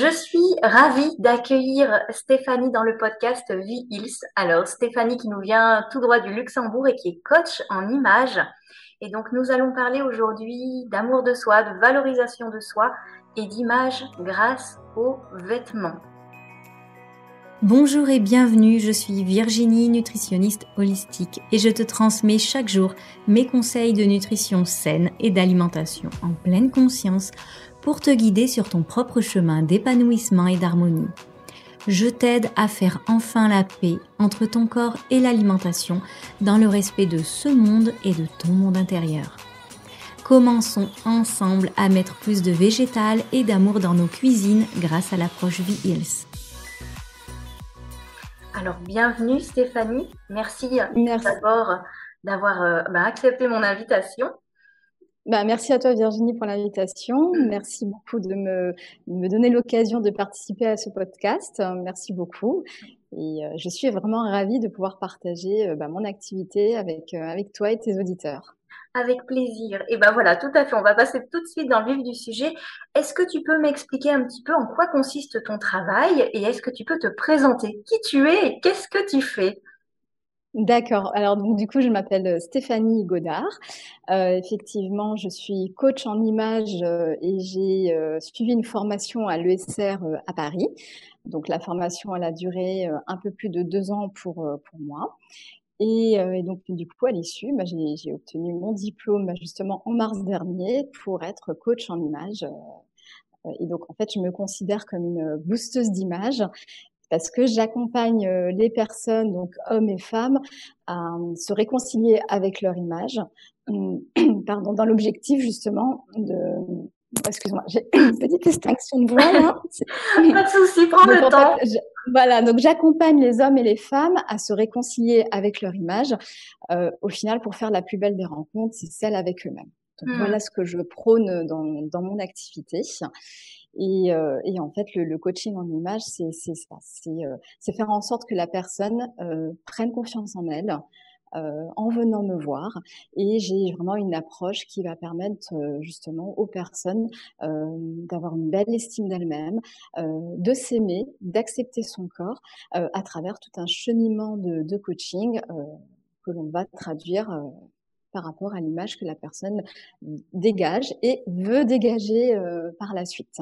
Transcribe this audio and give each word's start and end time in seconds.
Je 0.00 0.10
suis 0.10 0.38
ravie 0.62 1.14
d'accueillir 1.18 2.00
Stéphanie 2.08 2.70
dans 2.72 2.82
le 2.82 2.96
podcast 2.96 3.52
Vie 3.52 3.86
Hills. 3.90 4.16
Alors, 4.34 4.66
Stéphanie 4.66 5.18
qui 5.18 5.28
nous 5.28 5.40
vient 5.40 5.84
tout 5.92 6.00
droit 6.00 6.20
du 6.20 6.32
Luxembourg 6.32 6.88
et 6.88 6.96
qui 6.96 7.08
est 7.08 7.20
coach 7.22 7.60
en 7.68 7.86
images. 7.90 8.40
Et 9.02 9.10
donc, 9.10 9.26
nous 9.32 9.50
allons 9.50 9.74
parler 9.74 10.00
aujourd'hui 10.00 10.86
d'amour 10.86 11.22
de 11.22 11.34
soi, 11.34 11.64
de 11.64 11.78
valorisation 11.80 12.48
de 12.48 12.60
soi 12.60 12.94
et 13.36 13.46
d'image 13.46 14.02
grâce 14.20 14.78
aux 14.96 15.18
vêtements. 15.34 16.00
Bonjour 17.62 18.08
et 18.08 18.20
bienvenue, 18.20 18.80
je 18.80 18.90
suis 18.90 19.22
Virginie, 19.22 19.90
nutritionniste 19.90 20.66
holistique 20.78 21.42
et 21.52 21.58
je 21.58 21.68
te 21.68 21.82
transmets 21.82 22.38
chaque 22.38 22.68
jour 22.68 22.94
mes 23.28 23.46
conseils 23.46 23.92
de 23.92 24.04
nutrition 24.04 24.64
saine 24.64 25.10
et 25.20 25.30
d'alimentation 25.30 26.08
en 26.22 26.32
pleine 26.32 26.70
conscience 26.70 27.32
pour 27.82 28.00
te 28.00 28.10
guider 28.10 28.46
sur 28.46 28.68
ton 28.68 28.82
propre 28.82 29.20
chemin 29.20 29.62
d'épanouissement 29.62 30.46
et 30.46 30.56
d'harmonie. 30.56 31.08
Je 31.88 32.06
t'aide 32.06 32.50
à 32.56 32.68
faire 32.68 33.00
enfin 33.08 33.48
la 33.48 33.64
paix 33.64 33.98
entre 34.18 34.44
ton 34.44 34.66
corps 34.66 34.96
et 35.10 35.18
l'alimentation 35.18 36.02
dans 36.40 36.58
le 36.58 36.68
respect 36.68 37.06
de 37.06 37.18
ce 37.18 37.48
monde 37.48 37.92
et 38.04 38.12
de 38.12 38.26
ton 38.38 38.52
monde 38.52 38.76
intérieur. 38.76 39.36
Commençons 40.24 40.88
ensemble 41.04 41.72
à 41.76 41.88
mettre 41.88 42.14
plus 42.16 42.42
de 42.42 42.52
végétal 42.52 43.20
et 43.32 43.42
d'amour 43.42 43.80
dans 43.80 43.94
nos 43.94 44.06
cuisines 44.06 44.66
grâce 44.76 45.12
à 45.12 45.16
l'approche 45.16 45.60
V-Hills. 45.60 46.26
Alors, 48.54 48.76
bienvenue 48.80 49.40
Stéphanie. 49.40 50.08
Merci, 50.28 50.80
Merci. 50.94 51.24
d'abord 51.24 51.80
d'avoir 52.24 52.62
euh, 52.62 52.82
bah, 52.90 53.04
accepté 53.04 53.48
mon 53.48 53.62
invitation. 53.62 54.30
Bah, 55.26 55.44
merci 55.44 55.72
à 55.72 55.78
toi 55.78 55.92
Virginie 55.94 56.34
pour 56.34 56.46
l'invitation. 56.46 57.32
Merci 57.48 57.86
beaucoup 57.86 58.20
de 58.20 58.34
me, 58.34 58.74
me 59.06 59.28
donner 59.28 59.50
l'occasion 59.50 60.00
de 60.00 60.10
participer 60.10 60.66
à 60.66 60.76
ce 60.76 60.90
podcast. 60.90 61.62
Merci 61.82 62.12
beaucoup. 62.12 62.64
Et 63.16 63.44
euh, 63.44 63.50
je 63.56 63.68
suis 63.68 63.90
vraiment 63.90 64.22
ravie 64.22 64.60
de 64.60 64.68
pouvoir 64.68 64.98
partager 64.98 65.68
euh, 65.68 65.74
bah, 65.74 65.88
mon 65.88 66.04
activité 66.04 66.76
avec, 66.76 67.12
euh, 67.14 67.22
avec 67.22 67.52
toi 67.52 67.70
et 67.72 67.78
tes 67.78 67.98
auditeurs. 67.98 68.56
Avec 68.94 69.24
plaisir. 69.26 69.84
Et 69.88 69.98
ben 69.98 70.10
voilà, 70.12 70.36
tout 70.36 70.50
à 70.54 70.64
fait. 70.64 70.74
On 70.74 70.82
va 70.82 70.94
passer 70.94 71.20
tout 71.30 71.40
de 71.40 71.46
suite 71.46 71.68
dans 71.68 71.80
le 71.80 71.94
vif 71.94 72.02
du 72.02 72.14
sujet. 72.14 72.52
Est-ce 72.94 73.14
que 73.14 73.22
tu 73.30 73.42
peux 73.42 73.58
m'expliquer 73.58 74.10
un 74.10 74.24
petit 74.24 74.42
peu 74.42 74.52
en 74.52 74.66
quoi 74.66 74.88
consiste 74.88 75.42
ton 75.44 75.58
travail 75.58 76.28
et 76.32 76.42
est-ce 76.42 76.60
que 76.60 76.70
tu 76.70 76.84
peux 76.84 76.98
te 76.98 77.06
présenter? 77.06 77.82
Qui 77.86 78.00
tu 78.08 78.28
es 78.28 78.46
et 78.46 78.60
qu'est-ce 78.60 78.88
que 78.88 79.08
tu 79.08 79.22
fais? 79.22 79.60
D'accord. 80.54 81.12
Alors 81.14 81.36
donc 81.36 81.56
du 81.56 81.68
coup, 81.68 81.80
je 81.80 81.88
m'appelle 81.88 82.26
euh, 82.26 82.40
Stéphanie 82.40 83.04
Godard. 83.04 83.60
Euh, 84.10 84.36
effectivement, 84.36 85.14
je 85.14 85.28
suis 85.28 85.72
coach 85.76 86.06
en 86.06 86.20
images 86.24 86.82
euh, 86.82 87.14
et 87.22 87.38
j'ai 87.38 87.96
suivi 88.20 88.52
une 88.52 88.64
formation 88.64 89.28
à 89.28 89.36
l'ESR 89.36 89.98
à 90.26 90.32
Paris. 90.32 90.66
Donc 91.24 91.46
la 91.46 91.60
formation, 91.60 92.16
elle 92.16 92.24
a 92.24 92.32
duré 92.32 92.86
un 93.06 93.16
peu 93.18 93.30
plus 93.30 93.48
de 93.48 93.62
deux 93.62 93.92
ans 93.92 94.08
pour, 94.08 94.34
pour 94.34 94.80
moi. 94.80 95.18
Et, 95.78 96.18
donc 96.42 96.62
du 96.68 96.88
coup, 96.88 97.06
à 97.06 97.12
l'issue, 97.12 97.52
bah, 97.54 97.64
j'ai 97.64 98.12
obtenu 98.12 98.52
mon 98.54 98.72
diplôme 98.72 99.32
justement 99.36 99.82
en 99.84 99.92
mars 99.92 100.24
dernier 100.24 100.88
pour 101.04 101.22
être 101.22 101.54
coach 101.54 101.90
en 101.90 102.00
images. 102.00 102.46
Et 103.58 103.66
donc, 103.66 103.88
en 103.88 103.94
fait, 103.94 104.10
je 104.14 104.20
me 104.20 104.30
considère 104.30 104.84
comme 104.86 105.04
une 105.04 105.36
boosteuse 105.36 105.90
d'images 105.90 106.42
parce 107.10 107.30
que 107.30 107.46
j'accompagne 107.46 108.26
euh, 108.26 108.52
les 108.52 108.70
personnes, 108.70 109.32
donc 109.32 109.54
hommes 109.68 109.88
et 109.88 109.98
femmes, 109.98 110.40
à 110.86 111.14
euh, 111.16 111.34
se 111.36 111.52
réconcilier 111.52 112.20
avec 112.28 112.62
leur 112.62 112.76
image, 112.76 113.20
pardon, 114.46 114.72
dans 114.72 114.84
l'objectif 114.84 115.40
justement 115.40 116.06
de 116.16 116.34
Excuse-moi, 117.26 117.64
j'ai 117.66 117.88
une 117.94 118.16
petite 118.18 118.46
extinction 118.46 119.00
de 119.00 119.10
voix 119.10 119.32
là. 119.32 119.60
Pas 120.32 120.42
de 120.44 120.48
souci, 120.48 120.86
prends 120.86 121.06
le 121.06 121.28
temps. 121.28 121.56
voilà, 122.12 122.40
donc 122.40 122.58
j'accompagne 122.58 123.20
les 123.20 123.40
hommes 123.40 123.58
et 123.58 123.64
les 123.64 123.76
femmes 123.76 124.16
à 124.28 124.38
se 124.38 124.52
réconcilier 124.52 125.24
avec 125.32 125.60
leur 125.60 125.74
image. 125.74 126.14
Euh, 126.70 126.90
au 127.02 127.08
final, 127.08 127.40
pour 127.40 127.56
faire 127.56 127.70
la 127.70 127.82
plus 127.82 127.98
belle 127.98 128.16
des 128.16 128.24
rencontres, 128.24 128.74
c'est 128.74 128.90
celle 128.90 129.16
avec 129.16 129.44
eux-mêmes. 129.44 129.70
Donc 130.00 130.14
hmm. 130.14 130.18
voilà 130.18 130.38
ce 130.38 130.50
que 130.50 130.64
je 130.64 130.78
prône 130.78 131.46
dans, 131.46 131.82
dans 131.82 132.02
mon 132.02 132.20
activité. 132.20 132.82
Et, 133.74 134.12
euh, 134.12 134.40
et, 134.44 134.58
en 134.60 134.70
fait, 134.70 134.94
le, 134.94 135.04
le, 135.04 135.18
coaching 135.18 135.56
en 135.56 135.68
image, 135.68 136.02
c'est 136.02 136.32
ça, 136.32 136.78
euh, 137.06 137.36
c'est 137.60 137.72
faire 137.72 137.90
en 137.90 138.00
sorte 138.00 138.28
que 138.28 138.34
la 138.34 138.46
personne 138.46 139.12
euh, 139.20 139.52
prenne 139.66 139.92
confiance 139.92 140.36
en 140.36 140.46
elle. 140.48 140.78
Euh, 141.36 141.68
en 141.76 141.90
venant 141.90 142.24
me 142.24 142.34
voir 142.34 142.80
et 143.16 143.38
j'ai 143.38 143.70
vraiment 143.70 143.94
une 143.94 144.14
approche 144.14 144.66
qui 144.66 144.82
va 144.82 144.96
permettre 144.96 145.54
justement 145.80 146.36
aux 146.36 146.48
personnes 146.48 147.08
d'avoir 147.40 148.34
une 148.34 148.50
belle 148.50 148.74
estime 148.74 149.08
d'elles-mêmes, 149.08 149.60
de 149.96 150.54
s'aimer, 150.54 151.06
d'accepter 151.20 151.84
son 151.84 152.08
corps 152.08 152.42
à 152.72 153.02
travers 153.04 153.38
tout 153.38 153.52
un 153.60 153.66
cheminement 153.66 154.38
de, 154.38 154.64
de 154.64 154.76
coaching 154.76 155.40
que 156.24 156.32
l'on 156.32 156.50
va 156.50 156.64
traduire 156.64 157.30
par 158.10 158.24
rapport 158.24 158.54
à 158.54 158.60
l'image 158.60 158.98
que 158.98 159.04
la 159.04 159.14
personne 159.14 159.62
dégage 160.32 160.92
et 161.02 161.22
veut 161.28 161.64
dégager 161.64 162.36
par 162.80 162.92
la 162.92 163.04
suite. 163.06 163.40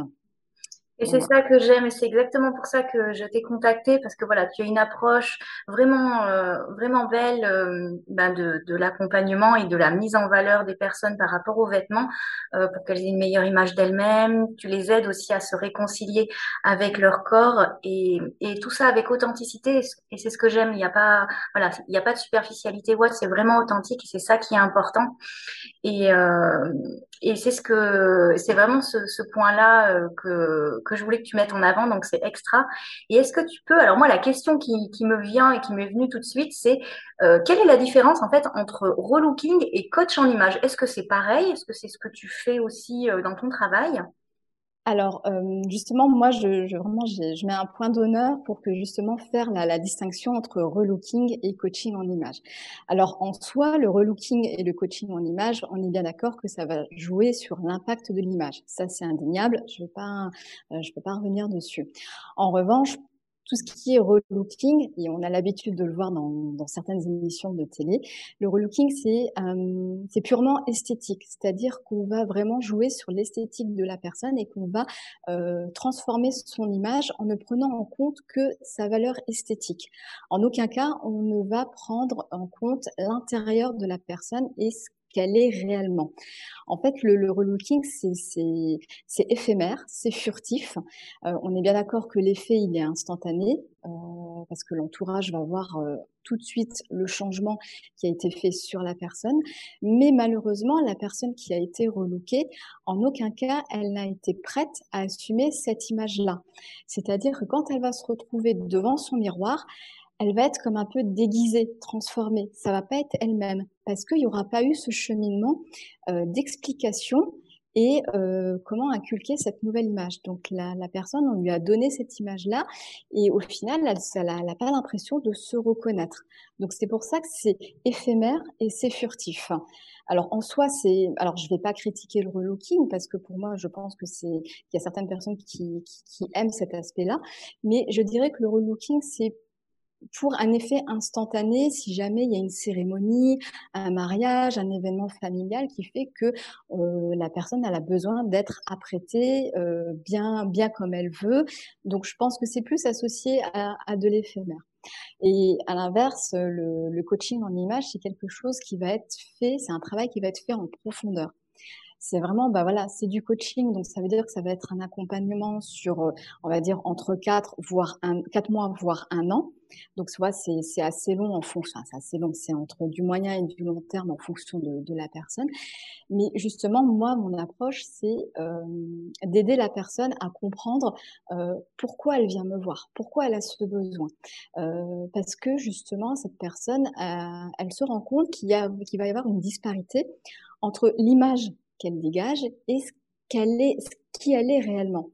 Et 1.01 1.07
c'est 1.07 1.21
ça 1.21 1.43
que 1.43 1.59
j'aime 1.61 1.87
et 1.87 1.91
c'est 1.91 2.07
exactement 2.07 2.53
pour 2.53 2.67
ça 2.67 2.83
que 2.83 3.13
je 3.13 3.25
t'ai 3.25 3.41
contacté 3.41 4.01
parce 4.01 4.17
que 4.17 4.25
voilà, 4.25 4.47
tu 4.47 4.63
as 4.63 4.65
une 4.65 4.79
approche 4.79 5.39
vraiment 5.69 6.25
euh, 6.25 6.59
vraiment 6.77 7.07
belle 7.07 7.45
euh, 7.45 7.93
ben 8.09 8.33
de, 8.35 8.63
de 8.67 8.75
l'accompagnement 8.75 9.55
et 9.55 9.67
de 9.67 9.77
la 9.77 9.93
mise 9.93 10.17
en 10.17 10.29
valeur 10.29 10.65
des 10.65 10.75
personnes 10.75 11.17
par 11.17 11.31
rapport 11.31 11.57
aux 11.59 11.69
vêtements 11.69 12.09
euh, 12.55 12.67
pour 12.69 12.85
qu'elles 12.85 12.99
aient 12.99 13.09
une 13.11 13.19
meilleure 13.19 13.45
image 13.45 13.77
d'elles-mêmes. 13.77 14.47
Tu 14.57 14.67
les 14.67 14.91
aides 14.91 15.07
aussi 15.07 15.33
à 15.33 15.39
se 15.39 15.55
réconcilier 15.55 16.29
avec 16.65 16.99
leur 16.99 17.23
corps 17.23 17.65
et, 17.85 18.19
et 18.41 18.59
tout 18.59 18.71
ça 18.71 18.89
avec 18.89 19.11
authenticité 19.13 19.81
et 20.11 20.17
c'est 20.19 20.31
ce 20.31 20.39
que 20.39 20.49
j'aime. 20.49 20.73
Il 20.73 20.77
n'y 20.77 20.85
a 20.85 20.91
pas 20.91 21.29
voilà, 21.55 21.71
il 21.87 21.93
n'y 21.93 21.99
a 21.99 22.03
pas 22.03 22.13
de 22.13 22.19
superficialité. 22.19 22.97
Ouais, 22.97 23.11
c'est 23.13 23.29
vraiment 23.29 23.59
authentique 23.59 24.03
et 24.05 24.09
c'est 24.09 24.19
ça 24.19 24.37
qui 24.37 24.55
est 24.55 24.59
important. 24.59 25.17
Et 25.85 26.11
et 27.21 27.35
c'est 27.37 27.51
ce 27.51 27.61
que 27.63 28.35
c'est 28.37 28.55
vraiment 28.55 28.81
ce, 28.81 29.07
ce 29.07 29.23
point-là 29.33 30.01
que 30.17 30.81
que 30.89 30.97
je 30.97 31.05
voulais 31.05 31.19
que 31.19 31.29
tu 31.29 31.37
mettes 31.37 31.53
en 31.53 31.63
avant, 31.63 31.87
donc 31.87 32.05
c'est 32.05 32.21
extra. 32.25 32.67
Et 33.11 33.17
est-ce 33.17 33.33
que 33.33 33.41
tu 33.41 33.61
peux, 33.67 33.79
alors 33.79 33.99
moi 33.99 34.09
la 34.09 34.19
question 34.19 34.59
qui, 34.59 34.89
me 35.01 35.21
vient 35.21 35.53
et 35.53 35.61
qui 35.61 35.73
m'est 35.75 35.89
venue 35.89 36.09
tout 36.09 36.19
de 36.19 36.25
suite, 36.25 36.53
c'est 36.53 36.81
euh, 37.23 37.41
quelle 37.45 37.59
est 37.59 37.65
la 37.65 37.77
différence 37.77 38.23
en 38.23 38.31
fait 38.31 38.47
entre 38.55 38.95
relooking 38.97 39.65
et 39.73 39.89
coach 39.89 40.19
en 40.19 40.25
image? 40.27 40.59
Est-ce 40.63 40.77
que 40.77 40.87
c'est 40.87 41.07
pareil? 41.07 41.51
Est-ce 41.51 41.65
que 41.65 41.73
c'est 41.73 41.89
ce 41.89 41.99
que 41.99 42.09
tu 42.09 42.29
fais 42.29 42.59
aussi 42.59 43.11
euh, 43.11 43.23
dans 43.23 43.35
ton 43.35 43.49
travail? 43.49 44.03
Alors 44.89 45.21
euh, 45.27 45.63
justement, 45.69 46.09
moi, 46.09 46.31
je, 46.31 46.75
vraiment, 46.77 47.05
je 47.05 47.47
mets 47.47 47.53
un 47.53 47.67
point 47.67 47.91
d'honneur 47.91 48.43
pour 48.45 48.63
que 48.63 48.75
justement 48.75 49.19
faire 49.19 49.51
la, 49.51 49.79
distinction 49.79 50.33
entre 50.33 50.63
relooking 50.63 51.39
et 51.43 51.55
coaching 51.55 51.95
en 51.95 52.03
image. 52.03 52.41
Alors 52.89 53.19
en 53.21 53.33
soi, 53.35 53.77
le 53.77 53.91
relooking 53.91 54.47
et 54.47 54.63
le 54.63 54.73
coaching 54.73 55.11
en 55.11 55.23
image, 55.25 55.65
on 55.71 55.83
est 55.83 55.91
bien 55.91 56.03
d'accord 56.03 56.37
que 56.37 56.49
ça 56.49 56.65
va 56.65 56.85
jouer 56.97 57.33
sur 57.33 57.59
l'impact 57.61 58.13
de 58.13 58.21
l'image. 58.21 58.63
Ça, 58.67 58.89
c'est 58.89 59.05
indéniable. 59.05 59.63
Je 59.69 59.83
vais 59.83 59.89
pas, 59.89 60.31
euh, 60.73 60.81
peux 60.95 61.03
pas 61.03 61.15
revenir 61.15 61.49
dessus. 61.49 61.89
En 62.37 62.51
revanche, 62.51 62.97
tout 63.49 63.57
ce 63.57 63.65
qui 63.65 63.95
est 63.95 63.99
relooking, 63.99 64.91
et 64.97 65.09
on 65.09 65.23
a 65.23 65.31
l'habitude 65.31 65.75
de 65.75 65.85
le 65.85 65.93
voir 65.93 66.13
dans, 66.13 66.67
certaines 66.67 67.03
émissions 67.07 67.53
de 67.55 67.65
télé, 67.65 68.01
le 68.41 68.49
relooking, 68.49 68.91
c'est 68.95 70.21
purement 70.21 70.65
esthétique, 70.67 71.25
c'est-à-dire 71.29 71.83
qu'on 71.85 72.05
va 72.07 72.25
vraiment 72.25 72.61
jouer 72.61 72.91
sur 72.91 73.11
l'esthétique 73.11 73.75
de 73.75 73.85
la 73.85 73.97
personne 73.97 74.39
et 74.39 74.47
qu'on 74.47 74.67
va 74.67 74.87
transformer 75.75 76.31
son 76.31 76.71
image 76.71 77.13
en 77.19 77.25
ne 77.25 77.35
prenant 77.35 77.71
en 77.73 77.85
compte 77.85 78.19
que 78.29 78.41
sa 78.63 78.89
valeur 78.89 79.15
esthétique. 79.29 79.91
En 80.31 80.43
aucun 80.43 80.67
cas, 80.67 80.91
on 81.03 81.23
ne 81.23 81.49
va 81.49 81.67
prendre 81.67 82.29
en 82.31 82.47
compte 82.47 82.89
l'intérieur 82.99 83.75
de 83.75 83.87
la 83.87 83.99
personne 83.99 84.49
et 84.59 84.71
ce 84.71 84.91
qu'elle 85.13 85.37
est 85.37 85.51
réellement. 85.51 86.13
En 86.67 86.77
fait, 86.77 86.95
le, 87.03 87.31
relooking, 87.31 87.83
c'est 87.85 89.27
éphémère, 89.31 89.85
c'est 89.89 90.11
furtif. 90.11 90.77
Euh, 91.25 91.33
on 91.43 91.57
est 91.57 91.63
bien 91.63 91.73
d'accord 91.73 92.09
que 92.09 92.19
l'effet, 92.19 92.57
il 92.57 92.77
est 92.77 92.83
instantané, 92.83 93.59
euh, 93.87 93.89
parce 94.49 94.65
que 94.65 94.75
l'entourage 94.75 95.33
va 95.33 95.41
voir 95.41 95.79
euh, 95.79 95.97
tout 96.25 96.37
de 96.37 96.43
suite 96.43 96.83
le 96.91 97.07
changement 97.07 97.59
qui 97.97 98.07
a 98.07 98.11
été 98.11 98.31
fait 98.31 98.51
sur 98.51 98.83
la 98.83 98.95
personne. 98.95 99.39
Mais 99.81 100.13
malheureusement, 100.13 100.81
la 100.81 100.95
personne 100.95 101.35
qui 101.35 101.55
a 101.55 101.59
été 101.59 101.89
relookée, 101.89 102.49
en 102.85 103.03
aucun 103.03 103.31
cas, 103.31 103.65
elle 103.71 103.93
n'a 103.93 104.07
été 104.07 104.35
prête 104.35 104.83
à 104.93 105.01
assumer 105.01 105.51
cette 105.51 105.89
image-là. 105.89 106.43
C'est-à-dire 106.87 107.39
que 107.39 107.47
quand 107.47 107.71
elle 107.71 107.81
va 107.81 107.93
se 107.93 108.05
retrouver 108.05 108.53
devant 108.55 108.99
son 108.99 109.17
miroir, 109.17 109.67
elle 110.21 110.35
va 110.35 110.47
être 110.47 110.61
comme 110.63 110.77
un 110.77 110.85
peu 110.85 111.03
déguisée, 111.05 111.71
transformée. 111.81 112.51
Ça 112.53 112.73
va 112.73 112.83
pas 112.83 112.99
être 112.99 113.17
elle-même 113.21 113.67
parce 113.89 114.05
qu'il 114.05 114.19
n'y 114.19 114.27
aura 114.27 114.45
pas 114.45 114.63
eu 114.63 114.75
ce 114.75 114.91
cheminement 114.91 115.63
euh, 116.11 116.27
d'explication 116.27 117.33
et 117.75 118.03
comment 118.65 118.91
inculquer 118.91 119.37
cette 119.37 119.63
nouvelle 119.63 119.87
image. 119.87 120.21
Donc 120.25 120.49
la, 120.51 120.75
personne, 120.93 121.25
on 121.29 121.41
lui 121.41 121.51
a 121.51 121.61
donné 121.61 121.91
cette 121.91 122.19
image-là 122.19 122.67
et 123.13 123.31
au 123.31 123.39
final, 123.39 123.81
elle 124.17 124.45
n'a 124.45 124.55
pas 124.57 124.73
l'impression 124.73 125.21
de 125.21 125.33
se 125.33 125.57
reconnaître. 125.57 126.25
Donc 126.59 126.73
c'est 126.73 126.89
pour 126.89 127.05
ça 127.05 127.21
que 127.21 127.29
c'est 127.31 127.57
éphémère 127.85 128.41
et 128.59 128.69
c'est 128.69 128.91
furtif. 128.91 129.53
Alors 130.09 130.29
en 130.33 130.41
soi, 130.41 130.69
c'est 130.69 131.11
alors 131.19 131.37
je 131.37 131.49
vais 131.49 131.61
pas 131.61 131.73
critiquer 131.73 132.21
le 132.23 132.31
relooking 132.31 132.89
parce 132.89 133.07
que 133.07 133.17
pour 133.17 133.39
moi, 133.39 133.55
je 133.57 133.69
pense 133.69 133.95
que 133.95 134.07
c'est 134.07 134.27
il 134.27 134.75
y 134.75 134.77
a 134.77 134.81
certaines 134.81 135.09
personnes 135.09 135.37
qui, 135.37 135.85
qui, 135.85 136.03
qui 136.05 136.27
aiment 136.35 136.51
cet 136.51 136.75
aspect-là, 136.75 137.21
mais 137.63 137.87
je 137.91 138.03
dirais 138.03 138.33
que 138.33 138.43
le 138.43 138.49
relooking 138.49 139.03
c'est 139.03 139.37
pour 140.19 140.35
un 140.41 140.53
effet 140.53 140.83
instantané 140.87 141.71
si 141.71 141.95
jamais 141.95 142.25
il 142.25 142.33
y 142.33 142.37
a 142.37 142.39
une 142.39 142.51
cérémonie, 142.51 143.39
un 143.75 143.91
mariage, 143.91 144.59
un 144.59 144.71
événement 144.71 145.09
familial 145.09 145.69
qui 145.69 145.85
fait 145.85 146.11
que 146.15 146.33
euh, 146.73 147.15
la 147.17 147.31
personne 147.31 147.65
elle 147.65 147.75
a 147.75 147.81
besoin 147.81 148.25
d'être 148.25 148.61
apprêtée 148.67 149.51
euh, 149.57 149.93
bien 150.05 150.45
bien 150.47 150.69
comme 150.69 150.95
elle 150.95 151.11
veut. 151.11 151.45
Donc 151.85 152.05
je 152.07 152.15
pense 152.17 152.39
que 152.39 152.47
c'est 152.47 152.63
plus 152.63 152.87
associé 152.87 153.43
à, 153.55 153.77
à 153.87 153.97
de 153.97 154.09
l'éphémère. 154.09 154.61
Et 155.23 155.59
à 155.67 155.75
l'inverse, 155.75 156.31
le, 156.35 156.89
le 156.91 157.03
coaching 157.03 157.43
en 157.43 157.55
image, 157.55 157.85
c'est 157.93 157.99
quelque 157.99 158.29
chose 158.29 158.59
qui 158.61 158.77
va 158.77 158.93
être 158.95 159.17
fait, 159.39 159.59
c'est 159.59 159.73
un 159.73 159.81
travail 159.81 160.09
qui 160.09 160.21
va 160.21 160.29
être 160.29 160.41
fait 160.47 160.55
en 160.55 160.69
profondeur 160.85 161.33
c'est 161.99 162.21
vraiment, 162.21 162.49
bah 162.49 162.63
voilà, 162.63 162.89
c'est 162.89 163.09
du 163.09 163.23
coaching, 163.23 163.73
donc 163.73 163.85
ça 163.85 164.01
veut 164.01 164.09
dire 164.09 164.25
que 164.25 164.31
ça 164.31 164.41
va 164.41 164.51
être 164.51 164.73
un 164.73 164.81
accompagnement 164.81 165.61
sur, 165.61 166.13
on 166.43 166.49
va 166.49 166.61
dire, 166.61 166.81
entre 166.85 167.17
quatre, 167.17 167.55
voire 167.59 167.99
un, 168.03 168.23
quatre 168.23 168.51
mois, 168.51 168.73
voire 168.81 169.07
un 169.11 169.31
an. 169.31 169.51
Donc, 169.97 170.11
soit 170.11 170.33
c'est, 170.33 170.61
assez 170.81 171.15
long 171.15 171.35
en 171.35 171.43
fonction, 171.43 171.81
c'est 171.85 171.97
assez 171.97 172.19
long, 172.19 172.33
c'est 172.35 172.55
entre 172.55 172.87
du 172.87 173.03
moyen 173.03 173.35
et 173.35 173.43
du 173.43 173.65
long 173.65 173.81
terme 173.81 174.11
en 174.11 174.17
fonction 174.17 174.59
de, 174.59 174.95
la 174.95 175.09
personne. 175.09 175.49
Mais 176.11 176.31
justement, 176.35 176.83
moi, 176.83 177.15
mon 177.15 177.37
approche, 177.37 177.85
c'est 177.85 178.17
euh, 178.39 178.63
d'aider 179.25 179.57
la 179.57 179.69
personne 179.69 180.15
à 180.21 180.31
comprendre 180.31 180.95
euh, 181.31 181.55
pourquoi 181.77 182.19
elle 182.19 182.27
vient 182.27 182.45
me 182.45 182.59
voir, 182.59 182.91
pourquoi 182.95 183.27
elle 183.27 183.35
a 183.35 183.41
ce 183.41 183.65
besoin. 183.65 184.09
Euh, 184.57 185.07
parce 185.13 185.37
que 185.37 185.57
justement, 185.57 186.17
cette 186.17 186.37
personne, 186.39 186.91
elle 186.97 187.73
se 187.73 187.85
rend 187.85 188.01
compte 188.01 188.31
qu'il, 188.31 188.49
va 188.51 189.07
y 189.07 189.11
avoir 189.11 189.27
une 189.27 189.41
disparité 189.41 190.07
entre 190.63 190.95
l'image 190.99 191.53
qu'elle 191.79 192.01
dégage 192.01 192.45
et 192.67 192.81
ce 192.81 192.91
qu'elle 193.29 193.59
ce 193.79 193.91
qui 194.19 194.33
elle 194.33 194.51
est 194.51 194.61
réellement. 194.61 195.11